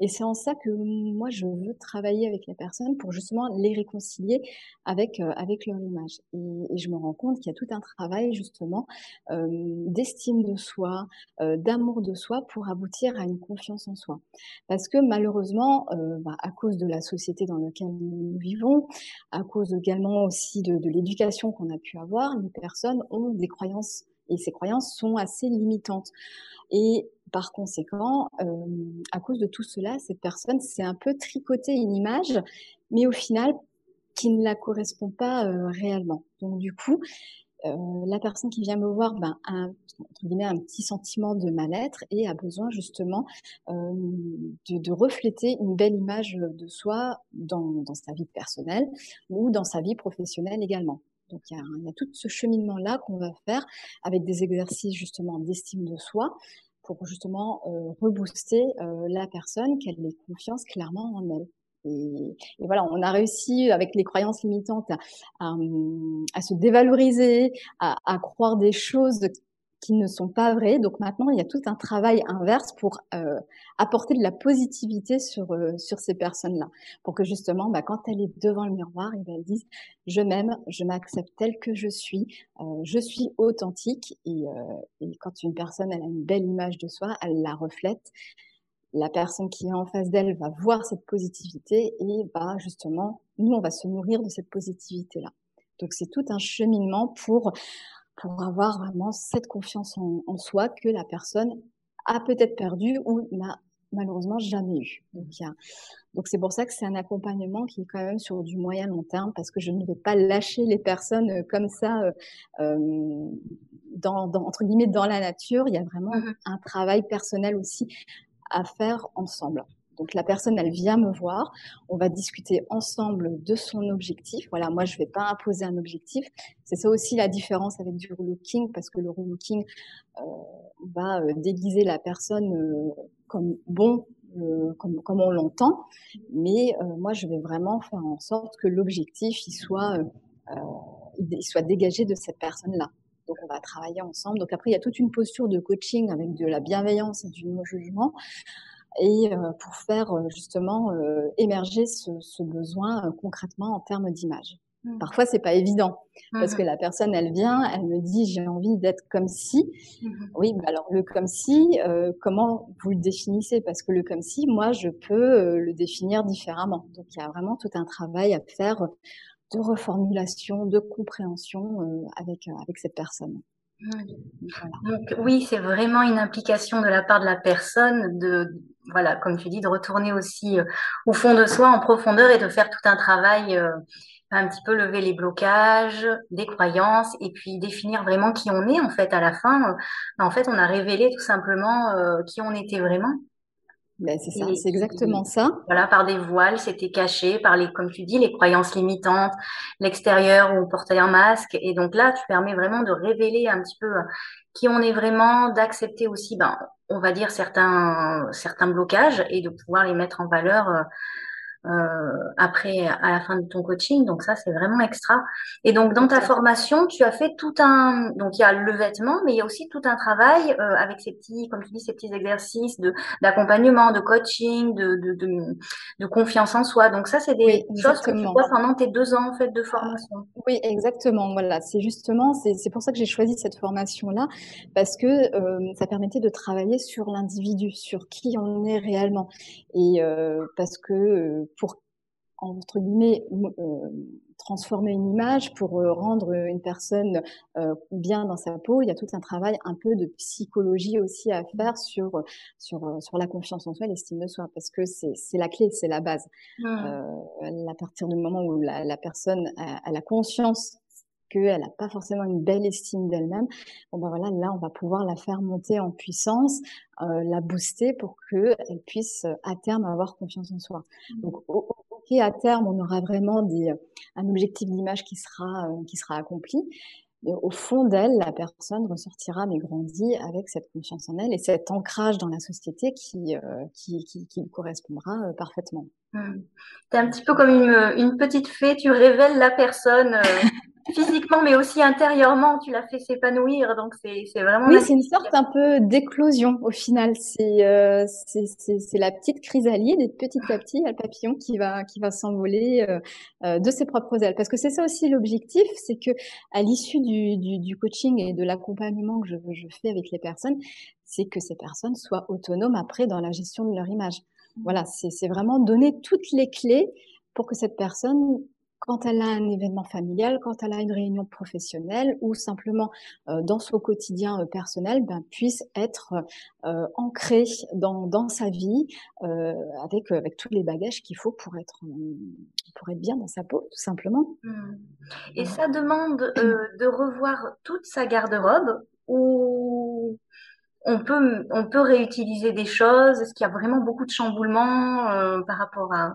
Et 0.00 0.08
c'est 0.08 0.24
en 0.24 0.34
ça 0.34 0.54
que 0.54 0.70
moi 0.70 1.30
je 1.30 1.46
veux 1.46 1.74
travailler 1.78 2.26
avec 2.26 2.46
les 2.46 2.54
personnes 2.54 2.96
pour 2.96 3.12
justement 3.12 3.48
les 3.56 3.74
réconcilier 3.74 4.42
avec 4.84 5.20
euh, 5.20 5.32
avec 5.36 5.66
leur 5.66 5.80
image. 5.80 6.20
Et, 6.32 6.76
je 6.76 6.88
me 6.88 6.96
rends 6.96 7.14
compte 7.14 7.40
qu'il 7.40 7.52
y 7.52 7.54
a 7.54 7.58
tout 7.58 7.66
un 7.70 7.80
travail 7.80 8.34
justement 8.34 8.86
euh, 9.30 9.46
d'estime 9.86 10.42
de 10.42 10.56
soi, 10.56 11.06
euh, 11.40 11.56
d'amour 11.56 12.02
de 12.02 12.14
soi 12.14 12.46
pour 12.48 12.68
aboutir 12.68 13.18
à 13.18 13.24
une 13.24 13.38
confiance 13.38 13.88
en 13.88 13.94
soi. 13.94 14.20
Parce 14.68 14.88
que 14.88 14.98
malheureusement, 14.98 15.86
bah, 16.20 16.36
à 16.40 16.50
cause 16.50 16.76
de 16.76 16.86
la 16.86 17.00
société 17.00 17.46
dans 17.46 17.58
laquelle 17.58 17.92
nous 17.92 18.38
vivons, 18.38 18.86
à 19.30 19.42
cause 19.42 19.74
également 19.74 20.24
aussi 20.24 20.62
de, 20.62 20.78
de 20.78 20.88
l'éducation 20.88 21.52
qu'on 21.52 21.70
a 21.70 21.78
pu 21.78 21.98
avoir, 21.98 22.38
les 22.38 22.50
personnes 22.50 23.02
ont 23.10 23.30
des 23.30 23.48
croyances 23.48 24.04
et 24.28 24.36
ces 24.36 24.52
croyances 24.52 24.96
sont 24.96 25.16
assez 25.16 25.48
limitantes. 25.48 26.10
Et 26.70 27.08
par 27.32 27.52
conséquent, 27.52 28.28
euh, 28.40 28.46
à 29.12 29.20
cause 29.20 29.38
de 29.38 29.46
tout 29.46 29.62
cela, 29.62 29.98
cette 29.98 30.20
personne 30.20 30.60
s'est 30.60 30.82
un 30.82 30.94
peu 30.94 31.16
tricoté 31.16 31.72
une 31.72 31.94
image, 31.94 32.40
mais 32.90 33.06
au 33.06 33.12
final, 33.12 33.54
qui 34.14 34.30
ne 34.30 34.42
la 34.42 34.54
correspond 34.54 35.10
pas 35.10 35.46
euh, 35.46 35.68
réellement. 35.68 36.22
Donc 36.40 36.58
du 36.58 36.74
coup, 36.74 37.00
euh, 37.64 37.76
la 38.06 38.18
personne 38.18 38.50
qui 38.50 38.60
vient 38.60 38.76
me 38.76 38.88
voir 38.88 39.14
ben, 39.14 39.38
a 39.46 39.52
un, 39.52 39.74
petit 40.58 40.82
sentiment 40.82 41.34
de 41.34 41.50
mal-être 41.50 42.04
et 42.10 42.28
a 42.28 42.34
besoin 42.34 42.68
justement 42.70 43.26
de, 43.68 44.92
refléter 44.92 45.56
une 45.60 45.74
belle 45.74 45.94
image 45.94 46.36
de 46.38 46.66
soi 46.66 47.22
dans 47.32 47.84
sa 47.94 48.12
vie 48.12 48.26
personnelle 48.26 48.88
ou 49.30 49.50
dans 49.50 49.64
sa 49.64 49.80
vie 49.80 49.94
professionnelle 49.94 50.62
également. 50.62 51.00
Donc 51.30 51.42
il 51.50 51.56
y 51.56 51.88
a, 51.88 51.92
tout 51.96 52.08
ce 52.12 52.28
cheminement-là 52.28 52.98
qu'on 53.06 53.18
va 53.18 53.32
faire 53.44 53.64
avec 54.02 54.24
des 54.24 54.42
exercices 54.42 54.94
justement 54.94 55.38
d'estime 55.38 55.84
de 55.84 55.96
soi 55.96 56.36
pour 56.82 57.04
justement 57.06 57.62
euh, 57.66 57.92
rebooster 58.00 58.62
euh, 58.80 59.06
la 59.08 59.26
personne, 59.26 59.78
qu'elle 59.78 59.98
ait 60.06 60.16
confiance 60.28 60.64
clairement 60.64 61.16
en 61.16 61.28
elle. 61.30 61.46
Et, 61.88 62.36
voilà, 62.58 62.84
on 62.84 63.00
a 63.02 63.12
réussi 63.12 63.70
avec 63.70 63.94
les 63.94 64.02
croyances 64.02 64.42
limitantes 64.42 64.90
à, 65.38 65.54
à 66.34 66.42
se 66.42 66.54
dévaloriser, 66.54 67.52
à, 67.78 68.18
croire 68.20 68.56
des 68.56 68.72
choses 68.72 69.20
qui 69.86 69.92
ne 69.92 70.08
sont 70.08 70.26
pas 70.26 70.52
vraies. 70.52 70.80
Donc 70.80 70.98
maintenant, 70.98 71.30
il 71.30 71.38
y 71.38 71.40
a 71.40 71.44
tout 71.44 71.62
un 71.66 71.76
travail 71.76 72.20
inverse 72.26 72.72
pour 72.72 72.98
euh, 73.14 73.38
apporter 73.78 74.14
de 74.14 74.22
la 74.22 74.32
positivité 74.32 75.20
sur 75.20 75.52
euh, 75.52 75.78
sur 75.78 76.00
ces 76.00 76.14
personnes-là, 76.14 76.68
pour 77.04 77.14
que 77.14 77.22
justement, 77.22 77.70
bah, 77.70 77.82
quand 77.82 78.02
elle 78.08 78.20
est 78.20 78.42
devant 78.42 78.66
le 78.66 78.72
miroir, 78.72 79.14
et 79.14 79.18
eh 79.20 79.22
ben, 79.22 79.34
elle 79.36 79.44
dise 79.44 79.64
je 80.08 80.20
m'aime, 80.20 80.58
je 80.66 80.82
m'accepte 80.82 81.30
telle 81.36 81.56
que 81.60 81.72
je 81.74 81.88
suis, 81.88 82.26
euh, 82.60 82.80
je 82.82 82.98
suis 82.98 83.30
authentique. 83.38 84.18
Et, 84.24 84.44
et, 85.00 85.16
quand 85.20 85.42
une 85.44 85.54
personne 85.54 85.92
elle 85.92 86.02
a 86.02 86.06
une 86.06 86.24
belle 86.24 86.44
image 86.44 86.78
de 86.78 86.88
soi, 86.88 87.16
elle 87.22 87.40
la 87.42 87.54
reflète. 87.54 88.12
La 88.92 89.08
personne 89.08 89.50
qui 89.50 89.68
est 89.68 89.72
en 89.72 89.86
face 89.86 90.10
d'elle 90.10 90.36
va 90.36 90.48
voir 90.60 90.84
cette 90.84 91.04
positivité 91.06 91.94
et 92.00 92.24
bah 92.34 92.56
justement, 92.58 93.20
nous 93.38 93.52
on 93.52 93.60
va 93.60 93.70
se 93.70 93.86
nourrir 93.86 94.20
de 94.20 94.28
cette 94.28 94.48
positivité-là. 94.50 95.32
Donc 95.80 95.92
c'est 95.92 96.10
tout 96.10 96.24
un 96.28 96.38
cheminement 96.38 97.08
pour 97.08 97.52
pour 98.16 98.42
avoir 98.42 98.78
vraiment 98.78 99.12
cette 99.12 99.46
confiance 99.46 99.96
en, 99.98 100.22
en 100.26 100.36
soi 100.36 100.68
que 100.68 100.88
la 100.88 101.04
personne 101.04 101.50
a 102.06 102.20
peut-être 102.20 102.56
perdu 102.56 102.98
ou 103.04 103.28
n'a 103.32 103.60
malheureusement 103.92 104.38
jamais 104.38 104.78
eu. 104.78 105.04
Donc, 105.14 105.38
y 105.38 105.44
a, 105.44 105.54
donc 106.14 106.28
c'est 106.28 106.38
pour 106.38 106.52
ça 106.52 106.66
que 106.66 106.72
c'est 106.72 106.86
un 106.86 106.94
accompagnement 106.94 107.66
qui 107.66 107.82
est 107.82 107.84
quand 107.84 108.02
même 108.02 108.18
sur 108.18 108.42
du 108.42 108.56
moyen 108.56 108.86
long 108.86 109.02
terme 109.02 109.32
parce 109.34 109.50
que 109.50 109.60
je 109.60 109.70
ne 109.70 109.84
vais 109.84 109.94
pas 109.94 110.14
lâcher 110.14 110.64
les 110.64 110.78
personnes 110.78 111.30
euh, 111.30 111.42
comme 111.48 111.68
ça 111.68 112.02
euh, 112.02 112.12
euh, 112.60 113.30
dans, 113.96 114.26
dans, 114.26 114.46
entre 114.46 114.64
guillemets 114.64 114.86
dans 114.86 115.06
la 115.06 115.20
nature. 115.20 115.64
Il 115.68 115.74
y 115.74 115.78
a 115.78 115.84
vraiment 115.84 116.16
mmh 116.16 116.34
un 116.46 116.58
travail 116.58 117.02
personnel 117.06 117.56
aussi 117.56 117.88
à 118.50 118.64
faire 118.64 119.06
ensemble. 119.14 119.64
Donc 119.96 120.14
la 120.14 120.22
personne, 120.22 120.58
elle 120.58 120.70
vient 120.70 120.96
me 120.96 121.12
voir, 121.12 121.52
on 121.88 121.96
va 121.96 122.08
discuter 122.08 122.66
ensemble 122.70 123.42
de 123.42 123.54
son 123.54 123.88
objectif. 123.90 124.48
Voilà, 124.50 124.70
moi 124.70 124.84
je 124.84 124.94
ne 124.94 124.98
vais 124.98 125.06
pas 125.06 125.30
imposer 125.30 125.64
un 125.64 125.76
objectif. 125.76 126.26
C'est 126.64 126.76
ça 126.76 126.88
aussi 126.88 127.16
la 127.16 127.28
différence 127.28 127.80
avec 127.80 127.96
du 127.96 128.12
relooking, 128.12 128.72
parce 128.72 128.90
que 128.90 129.00
le 129.00 129.10
relooking 129.10 129.64
euh, 130.18 130.22
va 130.94 131.20
euh, 131.20 131.32
déguiser 131.36 131.84
la 131.84 131.98
personne 131.98 132.54
euh, 132.54 132.90
comme 133.26 133.56
bon, 133.66 134.06
comme, 134.78 135.20
on 135.20 135.30
l'entend, 135.30 135.86
mais 136.30 136.76
moi 136.98 137.14
je 137.14 137.26
vais 137.26 137.38
vraiment 137.38 137.80
faire 137.80 138.04
en 138.04 138.18
sorte 138.18 138.54
que 138.58 138.68
l'objectif 138.68 139.46
il 139.46 139.54
il 141.18 141.42
soit 141.42 141.62
dégagé 141.62 142.04
de 142.04 142.14
cette 142.14 142.38
personne-là. 142.38 142.90
Donc 143.28 143.38
on 143.42 143.46
va 143.46 143.60
travailler 143.60 144.02
ensemble. 144.02 144.38
Donc 144.38 144.52
après 144.52 144.70
il 144.70 144.72
y 144.74 144.76
a 144.76 144.80
toute 144.80 144.98
une 144.98 145.10
posture 145.10 145.48
de 145.48 145.58
coaching 145.58 146.10
avec 146.10 146.34
de 146.34 146.44
la 146.44 146.60
bienveillance 146.60 147.24
et 147.24 147.30
du 147.30 147.46
non-jugement 147.46 148.12
et 149.00 149.32
euh, 149.32 149.52
pour 149.60 149.74
faire 149.74 150.12
euh, 150.12 150.28
justement 150.28 150.90
euh, 150.92 151.28
émerger 151.38 151.86
ce, 151.86 152.10
ce 152.20 152.42
besoin 152.42 153.12
concrètement 153.20 153.74
en 153.74 153.80
termes 153.80 154.10
d'image. 154.10 154.58
Mmh. 154.84 154.98
Parfois, 154.98 155.26
c'est 155.26 155.40
pas 155.40 155.54
évident 155.54 155.98
parce 156.32 156.52
mmh. 156.52 156.56
que 156.56 156.62
la 156.62 156.76
personne, 156.76 157.14
elle 157.14 157.32
vient, 157.32 157.62
elle 157.72 157.86
me 157.86 158.00
dit 158.00 158.26
j'ai 158.26 158.46
envie 158.46 158.76
d'être 158.76 159.04
comme 159.10 159.28
si. 159.28 159.70
Mmh. 160.02 160.08
Oui, 160.34 160.52
bah 160.54 160.64
alors 160.66 160.86
le 160.90 161.02
comme 161.02 161.26
si, 161.26 161.80
euh, 161.84 162.12
comment 162.20 162.68
vous 162.82 162.90
le 162.90 162.96
définissez? 162.96 163.60
Parce 163.60 163.82
que 163.82 163.92
le 163.92 164.02
comme 164.02 164.22
si, 164.22 164.46
moi, 164.46 164.72
je 164.72 164.88
peux 164.88 165.58
le 165.58 165.72
définir 165.72 166.24
différemment. 166.24 166.86
Donc, 166.94 167.06
il 167.14 167.18
y 167.18 167.22
a 167.22 167.28
vraiment 167.28 167.56
tout 167.56 167.70
un 167.74 167.84
travail 167.84 168.32
à 168.34 168.40
faire 168.40 168.88
de 169.52 169.60
reformulation, 169.60 170.66
de 170.66 170.78
compréhension 170.78 171.82
euh, 171.82 172.06
avec 172.16 172.48
avec 172.48 172.78
cette 172.78 172.94
personne. 172.94 173.40
Oui, 175.18 175.46
c'est 175.48 175.58
vraiment 175.58 176.02
une 176.02 176.18
implication 176.18 176.80
de 176.80 176.86
la 176.86 177.02
part 177.02 177.20
de 177.20 177.26
la 177.26 177.36
personne 177.36 178.18
de, 178.18 178.48
voilà, 178.90 179.16
comme 179.16 179.36
tu 179.36 179.48
dis, 179.48 179.60
de 179.60 179.68
retourner 179.68 180.12
aussi 180.12 180.58
euh, 180.58 180.64
au 181.06 181.12
fond 181.12 181.34
de 181.34 181.46
soi, 181.46 181.68
en 181.70 181.80
profondeur 181.80 182.30
et 182.30 182.38
de 182.38 182.48
faire 182.48 182.70
tout 182.70 182.78
un 182.84 182.96
travail, 182.96 183.56
euh, 183.56 183.70
un 184.30 184.48
petit 184.48 184.60
peu 184.64 184.74
lever 184.74 185.00
les 185.00 185.12
blocages, 185.12 186.06
des 186.30 186.46
croyances 186.46 187.16
et 187.20 187.32
puis 187.32 187.58
définir 187.58 188.02
vraiment 188.02 188.32
qui 188.32 188.50
on 188.50 188.66
est 188.68 188.80
en 188.80 188.90
fait 188.90 189.12
à 189.12 189.20
la 189.20 189.32
fin. 189.32 189.70
Euh, 189.70 189.74
en 190.18 190.30
fait, 190.30 190.48
on 190.48 190.58
a 190.58 190.66
révélé 190.66 191.10
tout 191.12 191.22
simplement 191.22 191.94
qui 192.26 192.40
on 192.40 192.52
était 192.52 192.80
vraiment. 192.80 193.14
Ben, 193.98 194.18
c'est 194.18 194.30
ça, 194.30 194.44
c'est 194.54 194.68
exactement 194.68 195.24
ça. 195.24 195.52
Voilà, 195.66 195.86
par 195.86 196.04
des 196.04 196.18
voiles, 196.18 196.58
c'était 196.58 196.90
caché, 196.90 197.38
par 197.38 197.56
les, 197.56 197.72
comme 197.72 197.90
tu 197.90 198.02
dis, 198.02 198.18
les 198.18 198.30
croyances 198.30 198.74
limitantes, 198.74 199.32
l'extérieur 199.80 200.52
où 200.52 200.58
on 200.58 200.68
portait 200.68 200.98
un 200.98 201.08
masque. 201.08 201.56
Et 201.62 201.72
donc 201.72 201.94
là, 201.94 202.12
tu 202.12 202.22
permets 202.28 202.54
vraiment 202.54 202.82
de 202.82 202.92
révéler 202.92 203.48
un 203.48 203.62
petit 203.62 203.76
peu 203.80 203.86
euh, 203.86 204.02
qui 204.52 204.68
on 204.68 204.80
est 204.80 204.92
vraiment, 204.92 205.48
d'accepter 205.48 206.08
aussi, 206.08 206.36
ben, 206.36 206.58
on 206.90 207.00
va 207.00 207.12
dire 207.12 207.30
certains, 207.30 208.28
certains 208.32 208.66
blocages 208.66 209.24
et 209.30 209.40
de 209.40 209.48
pouvoir 209.48 209.84
les 209.84 209.94
mettre 209.94 210.20
en 210.20 210.28
valeur 210.28 210.68
euh, 210.68 210.82
après 212.36 212.86
à 212.86 213.12
la 213.12 213.20
fin 213.20 213.36
de 213.36 213.46
ton 213.46 213.62
coaching. 213.62 214.04
Donc 214.04 214.22
ça, 214.22 214.36
c'est 214.36 214.52
vraiment 214.52 214.80
extra. 214.80 215.22
Et 215.64 215.72
donc 215.72 215.94
dans 215.94 216.08
ta 216.08 216.20
formation, 216.20 216.86
tu 216.86 217.02
as 217.04 217.12
fait 217.12 217.32
tout 217.38 217.54
un 217.58 218.10
donc 218.16 218.38
il 218.38 218.42
y 218.42 218.44
a 218.44 218.52
le 218.52 218.72
vêtement, 218.76 219.20
mais 219.24 219.32
il 219.32 219.36
y 219.36 219.40
a 219.40 219.44
aussi 219.44 219.68
tout 219.68 219.82
un 219.84 219.96
travail 219.96 220.56
avec 220.58 221.00
ces 221.00 221.12
petits, 221.12 221.48
comme 221.48 221.62
tu 221.62 221.72
dis, 221.72 221.80
ces 221.80 221.92
petits 221.92 222.12
exercices 222.12 222.78
de 222.80 222.92
d'accompagnement, 223.22 223.92
de 223.92 224.00
coaching, 224.00 224.74
de, 224.74 224.96
de, 224.96 225.14
de, 225.14 225.56
de 226.00 226.06
confiance 226.06 226.54
en 226.54 226.64
soi. 226.64 226.88
Donc 226.90 227.08
ça, 227.08 227.20
c'est 227.20 227.34
des 227.34 227.66
choses 227.82 228.00
que 228.00 228.10
tu 228.10 228.24
vois 228.24 228.48
pendant 228.50 228.74
tes 228.74 228.86
deux 228.86 229.14
ans 229.14 229.30
en 229.30 229.34
fait 229.34 229.48
de 229.52 229.62
formation. 229.62 230.26
Oui, 230.46 230.58
exactement. 230.62 231.32
Voilà, 231.32 231.60
c'est 231.60 231.80
justement 231.80 232.34
c'est 232.34 232.70
pour 232.70 232.82
ça 232.82 232.92
que 232.92 232.98
j'ai 232.98 233.06
choisi 233.06 233.36
cette 233.36 233.56
formation 233.56 234.10
là 234.10 234.28
parce 234.74 234.96
que 234.96 235.06
ça 235.78 235.86
permettait 235.86 236.20
de 236.20 236.28
travailler 236.28 236.78
sur 236.78 237.10
l'individu, 237.10 237.72
sur 237.72 238.08
qui 238.08 238.36
on 238.38 238.64
est 238.64 238.78
réellement. 238.78 239.28
Et 239.74 240.02
euh, 240.02 240.46
parce 240.56 240.78
que 240.78 240.92
euh, 240.92 241.50
pour 241.58 241.76
entre 242.38 242.80
guillemets 242.80 243.24
euh, 243.32 243.88
transformer 244.36 244.92
une 244.92 245.08
image, 245.08 245.54
pour 245.54 245.70
rendre 245.70 246.34
une 246.34 246.60
personne 246.60 247.22
bien 247.90 248.26
dans 248.26 248.36
sa 248.36 248.58
peau, 248.58 248.82
il 248.82 248.88
y 248.88 248.90
a 248.90 248.94
tout 248.94 249.06
un 249.14 249.20
travail 249.20 249.56
un 249.64 249.74
peu 249.74 249.96
de 249.96 250.04
psychologie 250.18 251.00
aussi 251.00 251.32
à 251.32 251.44
faire 251.56 251.78
sur 251.78 252.22
sur 252.58 253.02
sur 253.02 253.16
la 253.16 253.26
confiance 253.26 253.66
en 253.66 253.72
soi, 253.72 253.86
l'estime 253.86 254.18
de 254.18 254.26
soi, 254.26 254.50
parce 254.54 254.68
que 254.68 254.84
c'est 254.84 255.14
la 255.38 255.48
clé, 255.48 255.70
c'est 255.70 255.88
la 255.88 256.00
base. 256.00 256.28
Mmh. 256.58 257.68
à 257.70 257.74
partir 257.74 258.06
du 258.08 258.16
moment 258.16 258.42
où 258.44 258.60
la, 258.60 258.84
la 258.84 258.98
personne 258.98 259.50
a, 259.56 259.88
a 259.88 259.90
la 259.90 260.02
conscience 260.02 260.78
qu'elle 261.36 261.60
n'a 261.60 261.70
pas 261.70 261.88
forcément 261.88 262.24
une 262.24 262.40
belle 262.40 262.66
estime 262.66 263.08
d'elle-même, 263.08 263.46
bon 263.92 263.98
ben 263.98 264.08
voilà, 264.08 264.30
là 264.30 264.52
on 264.54 264.58
va 264.58 264.70
pouvoir 264.70 265.04
la 265.04 265.16
faire 265.16 265.42
monter 265.42 265.80
en 265.80 265.90
puissance, 265.90 266.60
euh, 267.02 267.22
la 267.24 267.40
booster 267.40 267.92
pour 267.92 268.16
qu'elle 268.30 268.80
puisse 268.86 269.26
à 269.42 269.54
terme 269.56 269.84
avoir 269.84 270.16
confiance 270.16 270.52
en 270.52 270.58
soi. 270.58 270.84
Mmh. 271.10 271.20
Donc 271.20 271.42
ok 271.48 272.12
à 272.20 272.30
terme 272.30 272.66
on 272.66 272.78
aura 272.82 273.00
vraiment 273.00 273.42
des, 273.42 273.72
un 274.16 274.28
objectif 274.28 274.68
d'image 274.68 275.04
qui 275.04 275.16
sera 275.16 275.68
euh, 275.68 275.84
qui 275.86 275.96
sera 275.96 276.16
accompli, 276.16 276.58
mais 277.22 277.32
au 277.42 277.50
fond 277.50 277.84
d'elle, 277.84 278.16
la 278.18 278.32
personne 278.32 278.86
ressortira 278.86 279.46
mais 279.46 279.58
grandit 279.58 280.16
avec 280.16 280.48
cette 280.48 280.70
confiance 280.72 281.08
en 281.08 281.18
elle 281.18 281.32
et 281.32 281.38
cet 281.38 281.70
ancrage 281.70 282.18
dans 282.18 282.28
la 282.28 282.40
société 282.40 282.92
qui, 282.94 283.36
euh, 283.36 283.64
qui, 283.74 284.04
qui, 284.04 284.26
qui, 284.26 284.42
lui 284.42 284.50
correspondra 284.50 285.32
parfaitement. 285.36 285.86
Mmh. 286.12 286.34
Tu 286.90 286.96
es 286.96 287.00
un 287.00 287.10
petit 287.10 287.24
peu 287.24 287.34
comme 287.34 287.50
une, 287.50 287.92
une, 287.98 288.16
petite 288.16 288.48
fée, 288.48 288.76
tu 288.76 288.90
révèles 288.90 289.38
la 289.38 289.50
personne 289.50 290.16
physiquement, 290.92 291.42
mais 291.42 291.54
aussi 291.54 291.82
intérieurement, 291.82 292.58
tu 292.58 292.70
l'as 292.70 292.86
fait 292.86 292.98
s'épanouir. 292.98 293.76
Donc, 293.76 293.94
c'est 294.02 294.24
vraiment. 294.34 294.68
Oui, 294.68 294.80
c'est 294.80 294.92
une 294.92 295.02
sorte 295.02 295.32
un 295.32 295.44
peu 295.44 295.80
d'éclosion 295.80 296.58
au 296.62 296.70
final. 296.70 297.14
Euh, 297.40 298.06
c'est 298.26 298.98
la 298.98 299.10
petite 299.10 299.40
chrysalide 299.40 300.00
et 300.00 300.08
petit 300.08 300.40
à 300.48 300.58
petit, 300.58 300.78
il 300.78 300.82
y 300.82 300.86
a 300.86 300.90
le 300.90 300.96
papillon 300.96 301.34
qui 301.34 301.58
va, 301.58 301.84
qui 301.84 302.00
va 302.00 302.10
s'envoler 302.10 302.86
euh, 302.88 303.00
euh, 303.44 303.58
de 303.58 303.70
ses 303.70 303.86
propres 303.86 304.22
ailes. 304.22 304.34
Parce 304.34 304.48
que 304.48 304.56
c'est 304.56 304.70
ça 304.70 304.84
aussi 304.84 305.08
l'objectif, 305.08 305.64
c'est 305.76 305.96
que 305.96 306.10
à 306.52 306.62
l'issue 306.62 307.00
du, 307.00 307.36
du, 307.36 307.58
du, 307.58 307.76
coaching 307.76 308.20
et 308.20 308.32
de 308.32 308.42
l'accompagnement 308.42 309.20
que 309.20 309.28
je, 309.28 309.36
je 309.52 309.66
fais 309.80 309.90
avec 309.90 310.10
les 310.10 310.18
personnes, 310.18 310.58
c'est 311.04 311.26
que 311.26 311.40
ces 311.40 311.56
personnes 311.56 311.96
soient 311.96 312.26
autonomes 312.28 312.76
après 312.76 313.06
dans 313.06 313.20
la 313.20 313.32
gestion 313.32 313.64
de 313.64 313.74
leur 313.74 313.88
image. 313.88 314.22
Voilà, 314.64 314.84
c'est 314.86 315.28
vraiment 315.28 315.58
donner 315.58 316.00
toutes 316.00 316.32
les 316.32 316.48
clés 316.48 316.90
pour 317.34 317.46
que 317.46 317.54
cette 317.54 317.76
personne 317.76 318.38
quand 318.86 319.04
elle 319.04 319.20
a 319.20 319.26
un 319.26 319.48
événement 319.50 319.82
familial, 319.82 320.38
quand 320.40 320.62
elle 320.62 320.72
a 320.72 320.80
une 320.80 320.92
réunion 320.92 321.24
professionnelle 321.24 322.16
ou 322.20 322.34
simplement 322.34 322.90
euh, 323.28 323.42
dans 323.42 323.58
son 323.58 323.80
quotidien 323.80 324.40
euh, 324.40 324.46
personnel, 324.46 325.04
ben, 325.04 325.22
puisse 325.30 325.64
être 325.74 326.14
euh, 326.64 326.86
ancrée 326.94 327.44
dans, 327.74 328.06
dans, 328.06 328.28
sa 328.28 328.48
vie 328.48 328.86
euh, 329.22 329.54
avec, 329.82 330.10
avec 330.12 330.36
tous 330.36 330.48
les 330.50 330.62
bagages 330.62 331.02
qu'il 331.02 331.16
faut 331.16 331.32
pour 331.32 331.56
être, 331.58 331.80
pour 332.76 332.88
être 332.88 333.00
bien 333.00 333.16
dans 333.16 333.26
sa 333.26 333.42
peau, 333.42 333.68
tout 333.72 333.78
simplement. 333.78 334.36
Mmh. 334.44 334.74
Et 335.34 335.44
ça 335.44 335.68
demande 335.68 336.18
de 336.36 336.86
revoir 336.86 337.56
toute 337.64 337.86
sa 337.86 338.06
garde-robe 338.06 338.84
ou 339.08 340.16
on 340.84 341.00
peut, 341.00 341.46
on 341.50 341.64
peut 341.64 341.80
réutiliser 341.80 342.52
des 342.52 342.64
choses? 342.64 343.20
Est-ce 343.20 343.34
qu'il 343.34 343.44
y 343.44 343.50
a 343.50 343.52
vraiment 343.52 343.80
beaucoup 343.80 344.06
de 344.06 344.10
chamboulements 344.10 345.06
par 345.44 345.58
rapport 345.58 345.92
à... 345.92 346.14